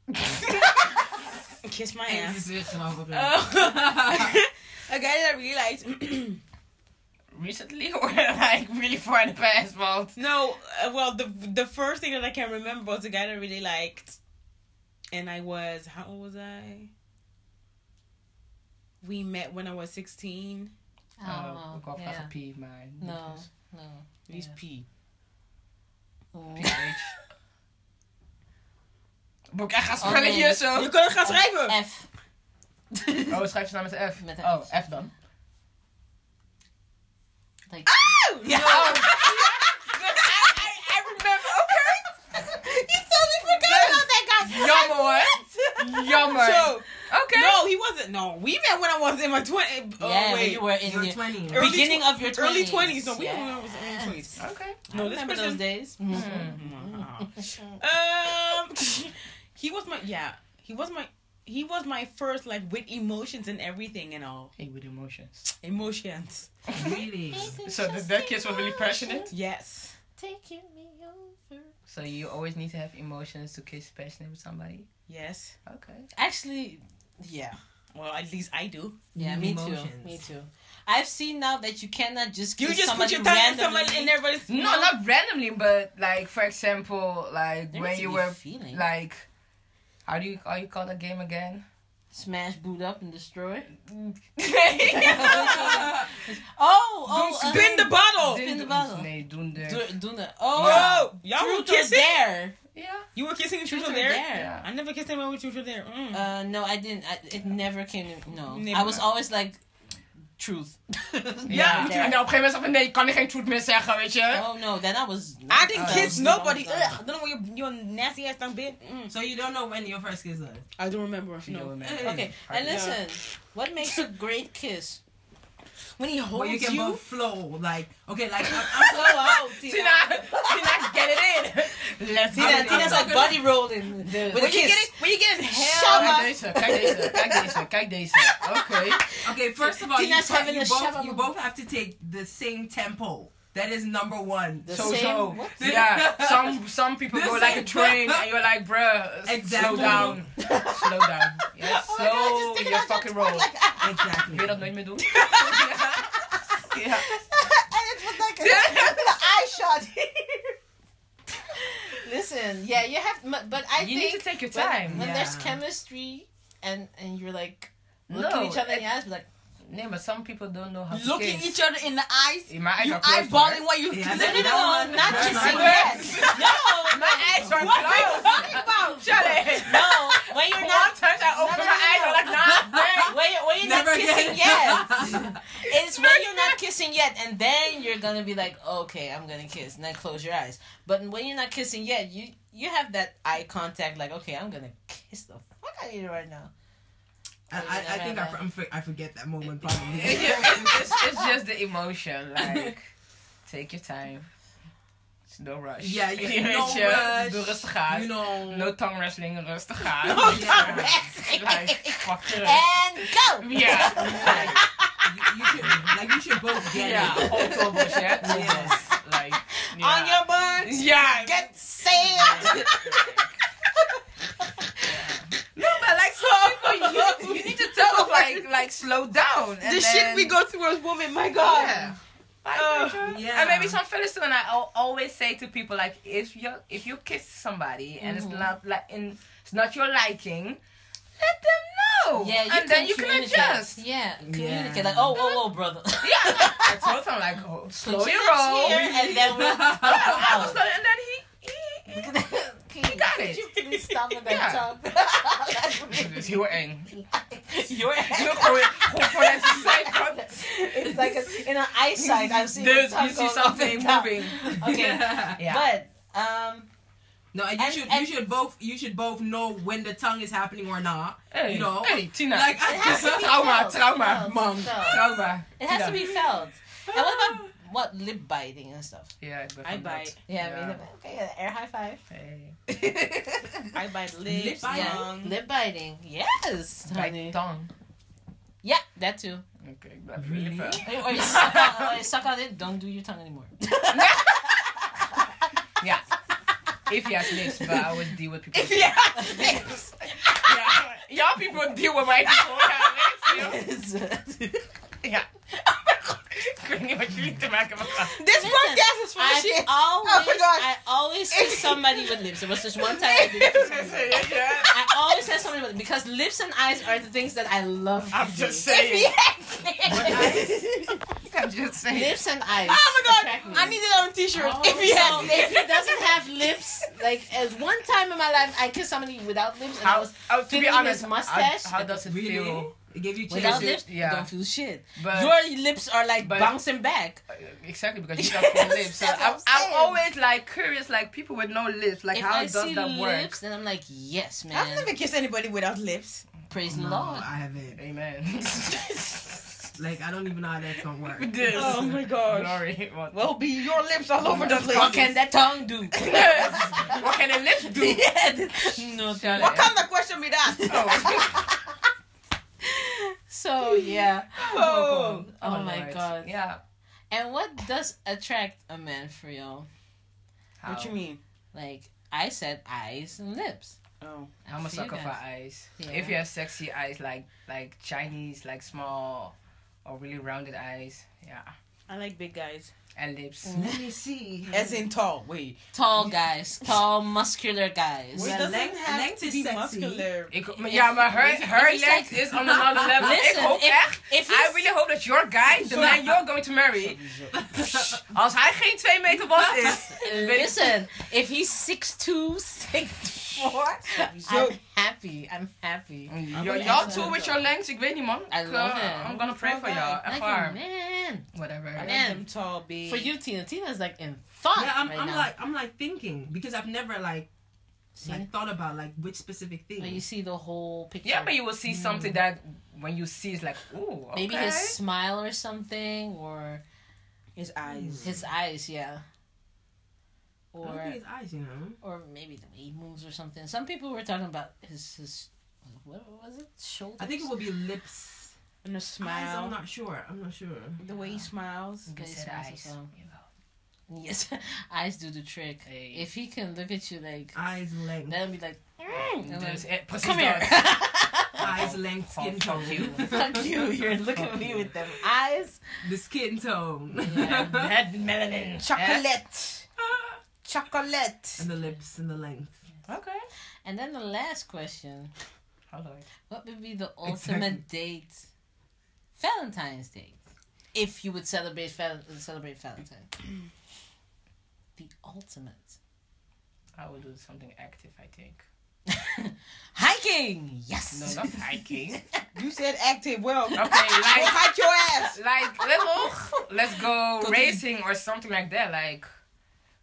[1.71, 2.37] Kiss my ass.
[2.37, 3.15] is weer grappig.
[4.91, 5.83] A guy that I really liked.
[7.43, 9.77] Recently or like really far in the past?
[9.77, 13.27] Want no, uh, well, the the first thing that I can remember was a guy
[13.27, 14.17] that I really liked,
[15.13, 16.89] and I was how old was I?
[19.07, 20.71] We met when I was sixteen.
[21.21, 22.13] Oh, uh, ik wou yeah.
[22.13, 23.51] vragen P, maar niet No, dus.
[23.71, 24.07] no.
[24.27, 24.83] Wie is Yeah.
[24.83, 24.87] P?
[26.35, 26.53] Oh.
[26.55, 27.01] PH.
[29.51, 30.55] Moet ik echt gaan Oh, spelletje nee.
[30.55, 30.81] zo?
[30.81, 31.85] Je kunt het gaan schrijven.
[31.85, 32.09] F.
[33.33, 34.25] Oh, schrijf je nou met de F?
[34.25, 34.85] Met de oh, F.
[34.85, 35.13] F dan.
[37.73, 37.89] Like,
[38.45, 38.59] Ja.
[38.63, 38.93] Oh.
[40.63, 41.97] I, I remember, okay.
[42.77, 44.43] you totally forgot about that guy.
[44.67, 46.05] Jammer hoor.
[46.05, 46.47] Jammer.
[46.53, 46.83] So
[47.25, 47.41] Okay.
[47.43, 48.11] no, he wasn't.
[48.11, 49.81] No, we met when I was in my twenty.
[49.81, 50.53] Uh, oh, yeah, wait.
[50.53, 51.51] you were in You're your 20.
[51.55, 52.39] Early beginning tw- of your 20s.
[52.49, 53.07] early twenties.
[53.07, 53.33] No, we yeah.
[53.37, 54.41] met when I was in early twenties.
[54.53, 54.73] Okay.
[54.95, 55.49] No, I this remember person.
[55.51, 55.97] those days.
[56.01, 56.15] Mm-hmm.
[56.15, 57.03] Mm-hmm.
[57.03, 57.73] Mm-hmm.
[58.63, 58.75] Um,
[59.55, 60.33] he was my yeah.
[60.57, 61.07] He was my
[61.45, 65.59] he was my first like with emotions and everything and all Hey, with emotions.
[65.63, 66.51] emotions.
[66.87, 67.35] Really?
[67.69, 69.29] So the, that kiss was really passionate.
[69.33, 69.95] Yes.
[70.17, 71.61] Taking me over.
[71.85, 74.87] So you always need to have emotions to kiss passionate with somebody.
[75.09, 75.57] Yes.
[75.75, 75.99] Okay.
[76.17, 76.79] Actually,
[77.29, 77.53] yeah.
[77.95, 78.95] Well, at least I do.
[79.15, 79.77] Yeah, me need too.
[80.05, 80.41] Me too.
[80.87, 83.65] I've seen now that you cannot just You kiss just put your tongue in randomly.
[83.81, 87.99] somebody in there, but it's No, not randomly, but like for example, like There when
[87.99, 88.77] you were feeling.
[88.79, 89.15] like,
[90.13, 91.65] how do you how you call that game again?
[92.11, 93.63] Smash, boot up, and destroy.
[96.61, 98.37] oh, Oh, spin the bottle.
[98.37, 98.99] Spin the bottle.
[99.03, 99.67] Nee, doen de.
[99.71, 101.99] Do, do the, oh, Oh, y'all were kissing.
[101.99, 102.55] dare.
[102.75, 102.85] Yeah.
[103.15, 104.11] You were kissing truth, Truth or or dare?
[104.13, 104.37] dare.
[104.37, 104.63] Yeah.
[104.63, 105.85] I never kissed anyone with truth or dare.
[105.85, 106.15] Mm.
[106.15, 107.05] Uh, no, I didn't.
[107.11, 108.57] I, it never came to no.
[108.59, 108.79] Never.
[108.79, 109.55] I was always like,
[110.43, 110.69] truth.
[111.49, 113.97] Ja, en dan op een gegeven moment van nee, ik kan geen truth meer zeggen,
[113.97, 114.41] weet je.
[114.43, 115.35] Oh no, then I was.
[115.63, 116.61] I didn't uh, kiss nobody.
[116.67, 118.75] Ugh, I don't know where your, your nasty ass done been.
[118.93, 119.11] Mm.
[119.11, 120.49] So you don't know when your first kiss was?
[120.79, 121.41] I don't remember.
[121.47, 121.77] You know, No.
[121.77, 121.89] man.
[122.13, 122.73] Okay, and Yeah.
[122.73, 123.07] listen,
[123.55, 125.01] what makes a great kiss?
[125.99, 129.19] When he holds Where you can you, both flow, like okay, like I'm, I'm Flow
[129.19, 129.73] out, Tina,
[130.49, 131.21] Tina, get it
[132.01, 132.15] in.
[132.15, 134.69] Let's Tina, I'm- Tina's I'm like body rolling with when you kiss.
[134.69, 136.11] get it, when you get it, Shut hell.
[136.11, 136.19] up.
[136.19, 138.35] Kijk deze, kijk deze, kijk deze, kijk deze.
[138.51, 138.97] Oké.
[139.31, 141.65] Okay, first of all, you, Tina's both- having you a both you both have to
[141.65, 143.31] take the same tempo.
[143.55, 144.63] That is number one.
[144.65, 145.31] The So same- so.
[145.37, 145.51] what?
[145.61, 150.25] Yeah, some some people The go like a train and you're like, bruh, slow down.
[150.39, 151.31] Slow down.
[151.57, 153.37] Yeah, Oh my God, slow just take it your fucking roll.
[153.37, 153.91] like- ah.
[153.91, 154.37] exactly.
[154.37, 154.99] Wil je dat nooit meer doen?
[154.99, 156.97] Ja.
[157.77, 159.83] and it was like a, an eye shot.
[162.11, 164.67] Listen, yeah, you have, but but I think You think need to take your when-
[164.73, 164.99] time.
[164.99, 165.43] when, there's Yeah.
[165.45, 166.27] chemistry
[166.63, 167.71] and and you're like
[168.09, 169.27] looking No, each other in the eyes, like
[169.73, 172.45] Nee, but some people don't know how to Looking each other in the eyes.
[172.53, 173.65] Yeah, my eyes You are closed, eyeballing right?
[173.65, 175.97] while you Yeah, no, that- no, no, not kissing yet.
[176.37, 176.53] No,
[177.01, 178.25] My eyes are What are you closed.
[178.29, 179.01] talking about?
[179.01, 179.65] Shut it.
[179.73, 179.89] no,
[180.37, 182.03] when you're not Sometimes I open no, my no, eyes.
[182.05, 185.43] I'm like, nah, when you're, when you're Never not kissing yet.
[185.65, 189.49] It's when you're not kissing yet, and then you're gonna be like, okay, I'm gonna
[189.49, 190.59] kiss, and then close your eyes.
[190.87, 194.51] But when you're not kissing yet, you you have that eye contact, like, okay, I'm
[194.51, 196.51] gonna kiss the fuck out of you right now.
[197.53, 200.01] I, I, I think I, for- I forget that moment probably.
[200.01, 202.33] it's, it's just the emotion.
[202.35, 202.79] Like,
[203.51, 204.25] take your time.
[205.27, 205.85] It's no rush.
[205.85, 207.33] Yeah, yeah, Je no weet je, rush.
[207.33, 208.03] Doe rustig aan.
[208.03, 208.57] you know.
[208.57, 210.09] No tongue wrestling, rustig aan.
[210.17, 210.65] No Ja.
[210.65, 211.43] tongue wrestling.
[211.43, 211.71] Like,
[212.05, 212.49] fuck terug.
[212.49, 213.49] And go.
[213.49, 213.93] Ja.
[213.97, 214.57] Like,
[215.17, 215.65] you, you should
[215.99, 217.33] like you should both get Ja, it.
[217.33, 218.21] auto bullshit.
[218.25, 218.89] Yes.
[219.11, 219.35] Like,
[219.79, 219.87] ja.
[219.89, 220.85] On your buns.
[220.85, 221.25] Ja.
[221.27, 222.65] Get saved.
[228.53, 229.51] Like like slow down.
[229.61, 231.67] And The then, shit we go through as women, my God.
[231.67, 231.95] Yeah.
[232.45, 233.41] Uh, yeah.
[233.41, 234.21] And maybe some fellas too.
[234.23, 234.43] And I
[234.75, 238.21] always say to people like, if you if you kiss somebody and Mhm.
[238.23, 240.47] it's not like in it's not your liking,
[241.25, 242.25] let them know.
[242.27, 243.79] Yeah, you and then you can adjust.
[243.79, 244.77] Yeah, communicate.
[244.77, 244.83] Yeah.
[244.91, 245.83] Like, oh, oh, oh, brother.
[245.87, 246.51] Yeah.
[246.73, 248.67] I told him like, oh, slow Put your your roll.
[248.71, 251.17] and then we'll I was slow, and then he.
[251.87, 253.37] he, Can you, got could it.
[253.37, 254.53] you please stop with that Yeah.
[254.53, 254.79] tongue?
[254.83, 256.87] That's he really dus heel eng.
[257.69, 260.23] You're Heel gewoon gewoon vanuit.
[260.75, 262.31] It's like a, in an eyesight.
[262.33, 264.03] I'm seeing Dus the tongue you see go something and down.
[264.05, 264.25] moving.
[264.69, 264.99] Okay,
[265.39, 265.55] Yeah.
[265.55, 266.63] but um,
[267.35, 269.95] No, and you And- should and- you should both you should both know when the
[269.95, 271.19] tongue is happening or not.
[271.33, 272.37] Hey, You know, hey, Tina.
[272.37, 273.73] like it has to be Trauma, felt.
[273.75, 274.57] trauma, Felt, mom.
[274.57, 274.87] felt.
[274.95, 275.45] Trauma.
[275.61, 275.87] It has Tina.
[275.87, 276.49] to be felt.
[276.95, 279.07] And what about what lip biting and stuff?
[279.21, 280.15] Yeah, ik ben I bite.
[280.27, 280.63] Yeah, Ja.
[280.63, 281.99] I mean, okay, air high five.
[282.09, 282.55] Hey.
[283.85, 284.85] I bite lips, Lip biting.
[284.85, 285.97] Yeah, lip biting.
[286.03, 287.31] Yes, Bij honey.
[287.31, 287.71] tong.
[288.61, 289.39] Yeah, that too.
[289.69, 290.49] Okay, ik blijf Really?
[290.57, 290.95] lippen.
[290.97, 292.59] Or, or you suck out, or you suck out it.
[292.59, 293.45] Don't do your tongue anymore.
[295.85, 295.99] yeah.
[296.91, 298.63] If he has lips, but I would deal with people.
[298.77, 298.95] Yeah.
[301.11, 302.57] Y'all people deal with my people.
[303.37, 304.09] Ja, lips, joh.
[305.03, 305.23] Ja.
[306.63, 307.87] Ik weet niet wat jullie te maken hebben.
[308.25, 309.67] This Listen, podcast is full of I shit.
[309.67, 310.61] always, Oh my God.
[310.61, 312.43] I always kiss somebody with lips.
[312.43, 313.75] It was just one time I did it for
[314.81, 318.09] I always have somebody with because lips and eyes are the things that I love.
[318.15, 318.37] I'm do.
[318.47, 319.13] just saying.
[319.93, 320.99] oh
[321.35, 322.01] I'm just saying.
[322.01, 322.69] lips and eyes.
[322.71, 323.55] Oh my god, me.
[323.59, 324.45] I need it on a t-shirt.
[324.47, 328.31] Oh, if he so if he doesn't have lips, like as one time in my
[328.31, 331.65] life I kissed somebody without lips and I was oh, to be honest, his mustache.
[331.65, 332.29] How, how does it Really?
[332.45, 332.77] feel?
[332.95, 333.63] It gave you without chills.
[333.65, 334.11] lips, yeah.
[334.11, 334.85] you don't feel shit.
[335.03, 337.23] But Your lips are like but- bouncing back.
[337.29, 337.35] Uh,
[337.67, 338.97] exactly because you have full lips.
[338.97, 342.35] So I'm, I'm I'm always like curious, like people with no lips, like if how
[342.41, 343.37] I does see that work?
[343.39, 344.57] then I'm like, yes, man.
[344.57, 346.27] I've never kissed anybody without lips.
[346.51, 347.23] Praise the No, Lord.
[347.23, 347.81] I haven't.
[347.81, 348.25] Amen.
[349.81, 351.19] Like I don't even know how that's gonna work.
[351.33, 351.55] This.
[351.57, 352.43] Oh my god.
[352.45, 352.93] Glory.
[353.15, 354.77] Well, be your lips all over the place.
[354.77, 355.79] What can that tongue do?
[355.81, 358.97] what can the lips do?
[358.97, 361.59] no, Shut What kind of question be that?
[363.33, 364.25] So yeah.
[364.55, 365.57] Oh, oh, oh.
[365.57, 365.95] Oh, my Lord.
[365.95, 366.25] god.
[366.29, 366.59] Yeah.
[367.11, 369.67] And what does attract a man for y'all?
[370.61, 370.75] How?
[370.75, 371.19] What you mean?
[371.55, 373.79] Like I said, eyes and lips.
[374.03, 374.29] Oh.
[374.53, 375.67] I'm a sucker for eyes.
[375.79, 375.93] Yeah.
[375.93, 379.35] If you have sexy eyes, like like Chinese, like small
[379.87, 381.41] or really rounded eyes, yeah,
[381.89, 382.73] I like big guys.
[382.97, 383.47] And lips.
[383.59, 384.47] Let me see.
[384.55, 385.25] As in tall.
[385.27, 385.57] Wait.
[385.73, 388.21] Tall guys, tall, muscular guys.
[388.23, 389.59] Wait, It doesn't length- have length to is be sexy.
[389.81, 390.27] muscular.
[390.31, 393.09] Ik, ja, maar her, if- her if he's length like- is on another level.
[393.09, 394.01] Listen, ik hoop if- echt.
[394.11, 396.97] if I really hope that your guy, the man you're going to marry,
[398.13, 399.75] als hij geen 2 meter was is,
[400.13, 402.37] Listen, if he's 6'2",
[403.51, 405.29] 6'4", I'm happy.
[405.33, 406.09] I'm happy.
[406.13, 408.21] Mm, Yo- Y'all too with your lengths, ik weet niet man.
[408.33, 409.07] I Ik, love him.
[409.07, 410.01] I'm gonna pray for y'all.
[410.03, 410.49] Echt Like waar.
[410.49, 411.27] a man.
[411.35, 411.69] Whatever.
[411.69, 412.09] I like Man.
[412.09, 412.89] them tall, big.
[412.91, 413.45] For you, Tina.
[413.45, 415.17] Tina's like in thought Yeah, I'm, right I'm now.
[415.17, 417.29] like I'm like thinking because I've never like
[417.95, 418.13] see?
[418.13, 419.81] like thought about like which specific thing.
[419.81, 421.09] But you see the whole picture.
[421.11, 422.15] Yeah, but you will see something mm.
[422.15, 422.41] that
[422.81, 424.23] when you see it's like, ooh, okay.
[424.23, 426.63] Maybe his smile or something, or
[427.35, 428.05] His eyes.
[428.05, 428.99] his eyes, yeah.
[430.55, 431.73] I Or think his eyes, you know.
[431.83, 433.47] or maybe the way he moves or something.
[433.47, 435.29] Some people were talking about his his
[435.85, 436.49] what was it?
[436.61, 436.99] Shoulders.
[437.01, 438.35] I think it will be lips.
[438.65, 439.45] And the Eyes, smile.
[439.45, 440.05] I'm not sure.
[440.09, 440.49] I'm not sure.
[440.87, 441.89] the way he smiles.
[441.89, 442.67] You Good said smiles eyes.
[442.67, 444.01] as you know.
[444.03, 444.29] Yes,
[444.73, 445.63] eyes do the trick.
[445.69, 445.95] Hey.
[445.99, 448.11] If he can look at you like, Eyes, length.
[448.11, 450.41] then be like, mm, and like, come here.
[451.35, 452.71] eyes, length, skin Fuck tone.
[452.71, 452.85] you.
[453.07, 453.65] Fuck you!
[453.73, 455.61] You're looking at me with them eyes.
[455.91, 456.93] the skin tone.
[457.17, 458.65] Yeah, that melanin.
[458.65, 459.67] Chocolate.
[460.53, 461.37] Chocolate.
[461.41, 462.59] and the lips and the length.
[462.91, 463.19] Okay.
[463.65, 465.11] And then the last question:
[465.71, 465.93] Hallo.
[466.29, 468.15] What would be the ultimate date?
[469.21, 470.15] Valentine's date.
[470.75, 473.09] If you would celebrate val- celebrate Valentine.
[474.77, 475.53] the ultimate.
[476.79, 478.43] I would do something active, I think.
[479.75, 480.61] Hiking.
[480.67, 481.15] Yes.
[481.17, 482.01] No, not hiking.
[482.41, 483.23] You said active.
[483.23, 484.67] Well, Okay, go like hide your
[485.05, 485.21] ass.
[485.23, 488.73] like little let's go, Go racing or something like that.
[488.73, 489.05] Like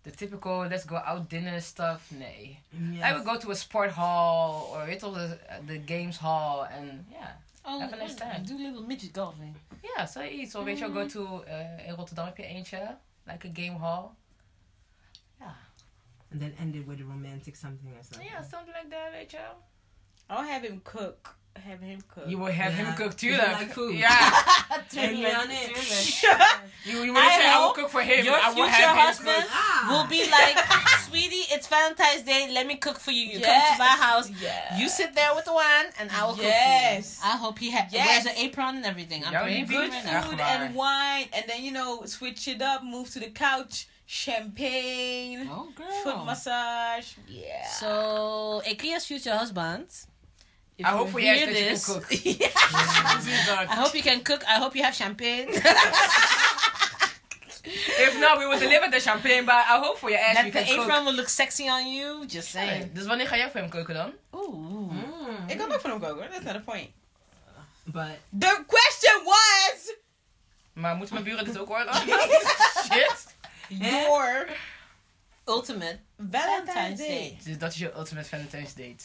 [0.10, 2.12] the typical let's go out dinner stuff.
[2.12, 2.60] Nee.
[3.04, 6.68] I would go to a sport hall or it was the, uh, the games hall
[6.72, 7.32] and yeah.
[7.66, 8.44] Oh, Have a nice time.
[8.44, 9.56] do little midget golfing.
[9.84, 10.56] Ja, zoiets.
[10.56, 11.44] Of weet je wel, go mm-hmm.
[11.44, 14.16] to, uh, in Rotterdam heb je eentje, like a game hall.
[15.40, 15.54] Yeah.
[16.32, 18.30] And then end it with a romantic something or something.
[18.30, 19.42] Ja, something like that, eh, weet je.
[20.28, 21.39] I'll have him cook.
[21.56, 22.24] Have him cook.
[22.28, 22.86] You will have Yeah.
[22.86, 23.60] him cook, too, you tuurlijk.
[23.60, 23.96] like food.
[23.96, 24.10] Yeah.
[24.90, 25.70] Take me on it.
[26.86, 28.24] You, you I will say I will cook for him.
[28.26, 29.52] your I will future have him husband cook.
[29.54, 29.88] Ah.
[29.92, 30.58] will be like,
[31.08, 32.48] sweetie, it's Valentine's Day.
[32.52, 33.24] Let me cook for you.
[33.34, 34.30] You come to my house.
[34.42, 34.78] Yeah.
[34.80, 36.40] You sit there with the wine, and I will Yes.
[36.40, 37.34] cook for you.
[37.34, 38.08] I hope he ha- Yes.
[38.08, 39.26] wears an apron and everything.
[39.26, 41.72] I'm Yeah, praying you for you Good right food Echt and wine, and then you
[41.72, 42.82] know switch it up.
[42.84, 43.88] Move to the couch.
[44.08, 45.48] Champagne.
[45.52, 45.88] Oh, girl.
[46.04, 47.08] Foot massage.
[47.28, 47.68] Yeah.
[47.80, 49.88] So, Ekia's future husband.
[50.84, 52.06] I hope we hear this, cook.
[52.12, 54.44] I I hope you can cook.
[54.48, 55.48] I hope you have champagne.
[58.08, 60.52] If not, we will deliver the champagne, but I hope for your ass that you
[60.52, 60.86] the can cook.
[60.86, 62.26] apron will look sexy on you.
[62.26, 62.94] Just saying.
[62.94, 64.14] Dus wanneer ga jij voor hem koken dan?
[64.32, 64.92] Ooh.
[64.92, 65.48] Mm.
[65.48, 66.30] Ik kan ook van hem koken.
[66.30, 66.90] That's not the point.
[67.84, 69.94] But The question was
[70.74, 71.94] Maar moeten mijn buren dit ook horen?
[71.94, 73.36] Shit.
[73.68, 74.48] your
[75.46, 76.00] Ultimate
[76.30, 77.08] Valentine's Day.
[77.08, 77.40] Day.
[77.44, 79.04] Dus dat is je ultimate Valentine's date.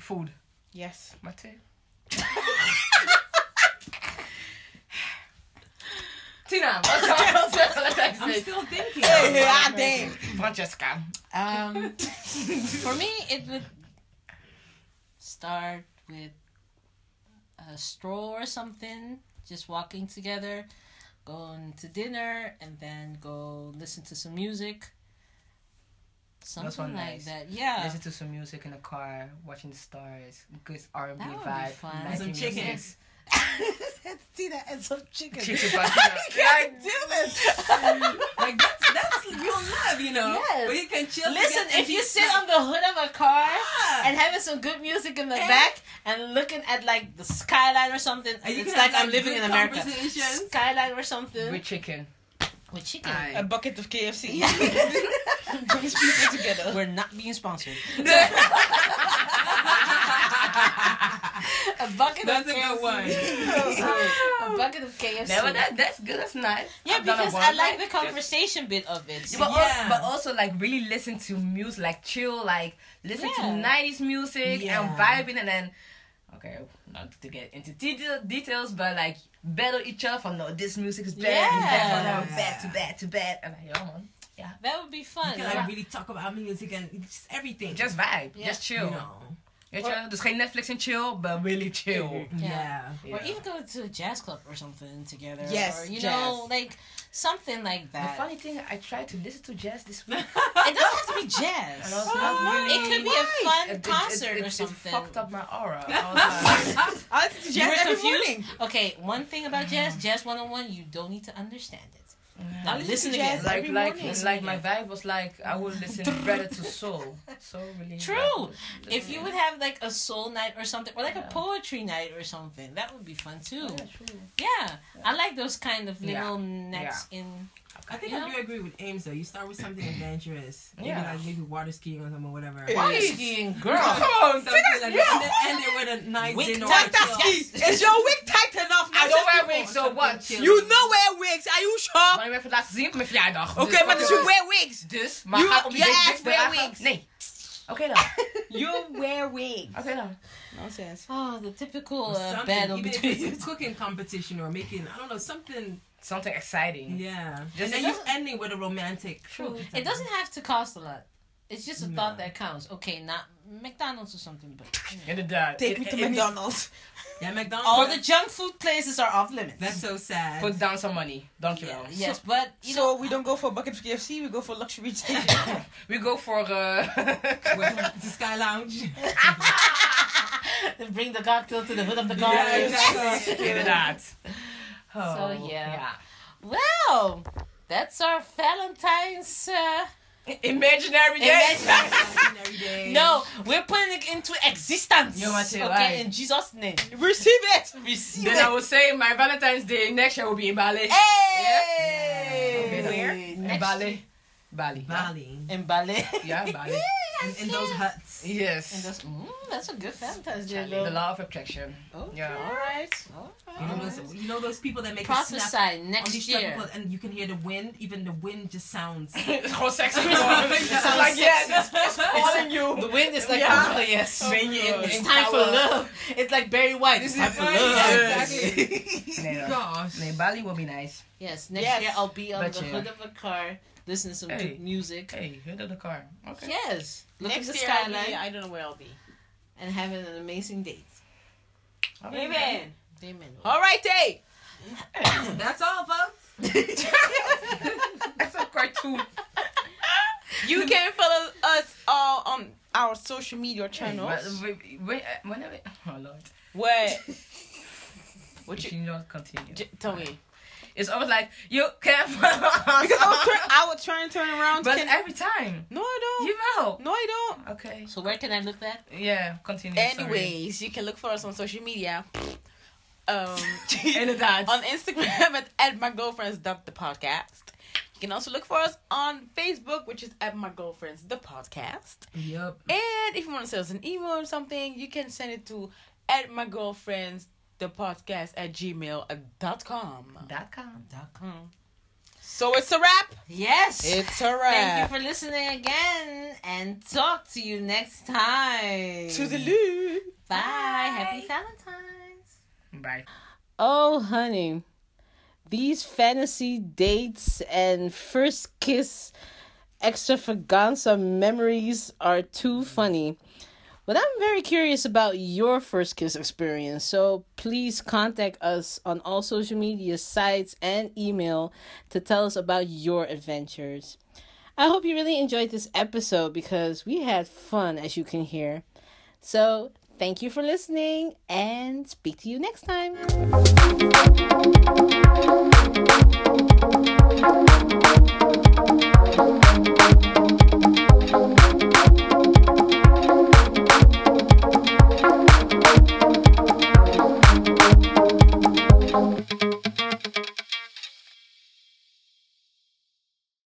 [0.00, 0.32] Food.
[0.72, 1.14] Yes.
[1.22, 1.58] My twee.
[6.48, 9.02] Tina, wat is jouw ultimate Valentine's I'm still thinking.
[9.04, 10.10] Hey, ah, damn.
[10.10, 11.02] Francesca.
[11.32, 11.94] Um,
[12.82, 13.66] for me, it would
[15.18, 16.32] start with
[17.72, 20.66] a stroll or something, just walking together,
[21.24, 24.90] going to dinner, and then go listen to some music.
[26.42, 27.24] Something like nice.
[27.26, 27.50] that.
[27.50, 27.82] Yeah.
[27.84, 31.50] Listen to some music in the car, watching the stars, good R&B That would be
[31.50, 32.04] vibe, fun.
[32.04, 32.96] liking Some chickens.
[34.36, 35.40] Tina and some chicken.
[35.42, 35.70] Chicken.
[35.80, 38.16] I do this.
[38.40, 40.32] Like that's that's your love, you know.
[40.32, 40.66] Yes.
[40.68, 41.30] Where you can chill.
[41.30, 44.60] Listen, if you sit like, on the hood of a car ah, and having some
[44.60, 48.72] good music in the And- back and looking at like the skyline or something, it's
[48.72, 49.82] can like I'm living in America.
[49.82, 52.06] Skyline or something With chicken.
[52.72, 53.10] With chicken.
[53.12, 53.32] Aye.
[53.36, 54.30] A bucket of KFC.
[54.40, 54.50] Yeah.
[55.66, 56.72] Brings people together.
[56.74, 57.74] We're not being sponsored.
[61.80, 62.82] a bucket That's of a good KFC.
[62.82, 64.52] one.
[64.52, 65.28] a bucket of KFC.
[65.34, 66.18] No, but that, that's good.
[66.20, 66.66] That's nice.
[66.84, 67.34] yeah, I've because.
[67.34, 69.30] I like the Just- conversation bit of it.
[69.32, 69.74] Yeah, but, Yeah.
[69.82, 74.62] al- but also like really listen to music, like chill, like listen to nineties music
[74.62, 74.80] Yeah.
[74.82, 75.70] and vibing, and then
[76.36, 76.58] okay,
[76.92, 81.06] not to get into detail, details, but like battle each other for no, this music
[81.06, 81.96] is bad, Yeah.
[81.98, 84.08] and that one, bad to bad to bad, and like, yo man,
[84.62, 85.38] That would be fun.
[85.38, 87.74] You can like really talk about music and just everything.
[87.74, 88.46] just vibe, Yeah.
[88.46, 88.84] just chill.
[88.86, 89.36] you know.
[89.70, 92.02] Weet je, dus geen Netflix en chill, but really chill.
[92.02, 92.38] Mm-hmm.
[92.38, 93.12] Yeah.
[93.12, 95.44] Or even go to a jazz club or something together.
[95.50, 96.12] Yes, Or, you jazz.
[96.12, 96.76] know, like
[97.10, 98.16] something like that.
[98.16, 100.18] The funny thing, I tried to listen to jazz this week.
[100.68, 101.84] It doesn't have to be jazz.
[101.84, 102.74] And I was not really.
[102.74, 104.92] It could be a fun It- it- concert it, or it, something.
[104.92, 105.84] It fucked up my aura.
[105.88, 108.28] I was like, I listen to You jazz were every confused?
[108.28, 108.44] morning.
[108.60, 110.00] Okay, one thing about jazz, mm-hmm.
[110.08, 111.99] jazz 101, you don't need to understand it.
[112.64, 113.36] Now I listen listen to again.
[113.36, 114.22] jazz like every like morning.
[114.24, 117.16] like my vibe was like I would listen better to soul.
[117.38, 118.40] So really True.
[118.86, 121.84] like, If you would have like a soul night or something, or like a poetry
[121.84, 123.66] night or something, that would be fun too.
[123.68, 124.20] Oh, yeah, true.
[124.38, 126.20] Yeah, I like those kind of Yeah.
[126.22, 127.48] little necks in.
[127.88, 128.34] I think You I know?
[128.34, 129.12] do agree with Ames though.
[129.12, 130.70] You start with something adventurous.
[130.76, 131.12] Maybe Yeah.
[131.12, 132.66] like maybe water skiing or something or whatever.
[132.74, 133.76] Water skiing, girl.
[133.78, 134.92] Come on, something like that.
[134.92, 136.66] And then end it with a nice Wick dinner.
[136.66, 136.90] tight,
[137.24, 137.68] yes.
[137.70, 138.90] Is your wig tight enough?
[138.94, 140.20] I don't wear wigs, so what?
[140.20, 140.42] chill.
[140.42, 141.46] You know wear wigs.
[141.48, 142.16] Are you sure?
[142.16, 143.58] Maar je hebt het laten zien op mijn verjaardag.
[143.58, 144.80] Oké, Dus maar dus fuck you wear wigs.
[144.80, 146.78] Dus, maar You- ga op die your wigs ass wear wigs.
[146.78, 147.08] Nee.
[147.68, 148.02] Oké dan.
[148.48, 149.68] You wear wigs.
[149.78, 150.18] Oké dan.
[150.58, 151.04] Nonsense.
[151.08, 154.50] Oh, the typical Or uh, something, battle even if between it's a cooking competition or
[154.50, 155.80] making I don't know something.
[156.02, 156.98] Something exciting.
[156.98, 159.22] Yeah, Just- and then you doesn't- ending with a romantic.
[159.24, 159.58] True.
[159.74, 161.02] It doesn't have to cost a lot.
[161.48, 161.96] It's just a No.
[161.96, 162.68] thought that counts.
[162.70, 163.22] Okay, not
[163.60, 165.02] McDonald's or something, but you know.
[165.22, 165.58] Inderdaad.
[165.58, 166.70] Take It- me to it- it- McDonald's.
[167.20, 167.68] Yeah, McDonald's.
[167.68, 169.60] all the junk food places are off limits.
[169.60, 170.40] That's so sad.
[170.40, 171.28] Put down some money.
[171.42, 171.88] Dankjewel.
[171.90, 174.22] yes, but you so know, we don't go for a bucket of KFC.
[174.22, 175.62] We go for luxury station.
[175.88, 176.38] We go for...
[176.40, 176.82] Uh,
[178.00, 178.84] the Sky Lounge.
[180.92, 182.32] bring the cocktail to the hood of the car.
[182.32, 183.36] Yeah, exactly.
[184.94, 185.16] Inderdaad.
[185.16, 185.90] So, Oh, yeah.
[186.42, 187.22] Well,
[187.68, 189.48] that's our Valentine's.
[189.48, 189.86] Uh,
[190.42, 191.56] Imaginary day.
[191.60, 192.92] Imaginary day.
[192.92, 195.20] no, we're putting it into existence.
[195.20, 195.30] Yo,
[195.64, 196.76] okay, in Jesus' name.
[196.98, 197.72] Receive it.
[197.84, 198.28] Receive it.
[198.30, 198.44] Then it.
[198.44, 200.88] I will say my Valentine's Day next year will be in Bali.
[200.88, 202.82] Hey!
[202.84, 203.14] Where?
[203.14, 204.04] Next In Bali.
[204.52, 204.80] Bali.
[204.88, 205.38] Bali.
[205.48, 206.04] In Bali.
[206.24, 206.78] Yeah, Bali.
[207.22, 208.24] In, in those huts.
[208.24, 208.82] And Yes.
[208.82, 210.66] that's, mm, that's a good Valentine's Day.
[210.68, 211.74] The law of attraction.
[211.94, 212.34] Okay, Yeah.
[212.36, 212.88] all right.
[213.16, 214.14] All You know those.
[214.14, 216.52] You know those people that make a snap Prophesy on next these year.
[216.52, 217.74] people, and you can hear the wind.
[217.78, 219.12] Even the wind just sounds.
[219.16, 220.00] It's gewoon sexy.
[220.02, 222.80] sounds It's like, yes, it's, it's calling you.
[222.80, 223.74] The wind is like, Yeah.
[223.76, 224.22] oh, yes.
[224.28, 225.90] When you in- it's in time for love.
[226.16, 227.02] It's like Barry White.
[227.02, 227.76] It's time for right, love.
[227.76, 229.02] yeah, exactly.
[229.24, 229.48] Nee, no.
[229.48, 229.98] Gosh.
[230.00, 231.02] nee, Bali will be nice.
[231.18, 231.82] Yes, next Yes.
[231.82, 232.72] year I'll be on But the yeah.
[232.72, 234.38] hood of a car, listening to some Hey.
[234.56, 235.10] good music.
[235.10, 236.06] Hey, hood of the car.
[236.28, 236.48] Okay.
[236.48, 238.90] Yes, look Next at the year, I'll skyline be- I don't know where I'll be.
[239.60, 240.86] and having an amazing date.
[242.04, 242.24] Okay.
[242.26, 242.72] Amen.
[243.04, 243.28] Amen.
[243.44, 244.22] All right, hey.
[245.38, 246.24] That's all, folks.
[248.18, 249.00] That's a cartoon.
[250.46, 254.08] You can follow us all on our social media Hey, channels.
[254.08, 255.60] maar uh, we- we- Whenever.
[255.86, 256.22] Oh lord.
[256.52, 256.90] What?
[258.46, 259.54] What you should not continue.
[259.54, 260.18] J- tell me.
[260.76, 262.08] It's always like you can't.
[262.10, 264.64] Because I was, turn- I was trying to turn around.
[264.64, 265.66] But can- every time.
[265.70, 266.26] no, I don't.
[266.28, 266.80] You will.
[266.84, 267.48] No, I don't.
[267.50, 267.84] Okay.
[267.86, 268.86] So where can I look that?
[268.96, 269.76] Yeah, continue.
[269.76, 269.90] sorry.
[270.04, 272.04] Anyways, you can look for us on social media.
[273.08, 273.36] Um,
[273.84, 274.48] Inderdaad.
[274.48, 277.42] on Instagram at, at my girlfriends the podcast.
[277.94, 281.96] You can also look for us on Facebook, which is at my girlfriends the podcast.
[282.14, 282.60] Yep.
[282.70, 285.44] And if you want to send us an email or something, you can send it
[285.46, 285.70] to
[286.08, 287.26] at my girlfriends
[287.60, 289.08] the podcast at gmail.com.
[289.10, 290.84] Uh, dot com.
[290.90, 291.50] Dot com.
[292.20, 293.14] So it's a wrap.
[293.28, 293.82] Yes.
[293.84, 294.52] It's a wrap.
[294.54, 299.08] Thank you for listening again, and talk to you next time.
[299.10, 300.02] to the loop.
[300.28, 300.36] Bye.
[300.36, 302.38] Happy Valentine's.
[302.74, 303.04] Bye.
[303.58, 304.62] Oh, honey.
[305.50, 309.12] These fantasy dates and first kiss
[309.82, 313.16] extravaganza memories are too funny.
[313.90, 319.20] But I'm very curious about your first kiss experience, so please contact us on all
[319.20, 321.52] social media sites and email
[321.88, 323.98] to tell us about your adventures.
[324.56, 328.62] I hope you really enjoyed this episode because we had fun, as you can hear.
[329.20, 332.94] So, thank you for listening and speak to you next time.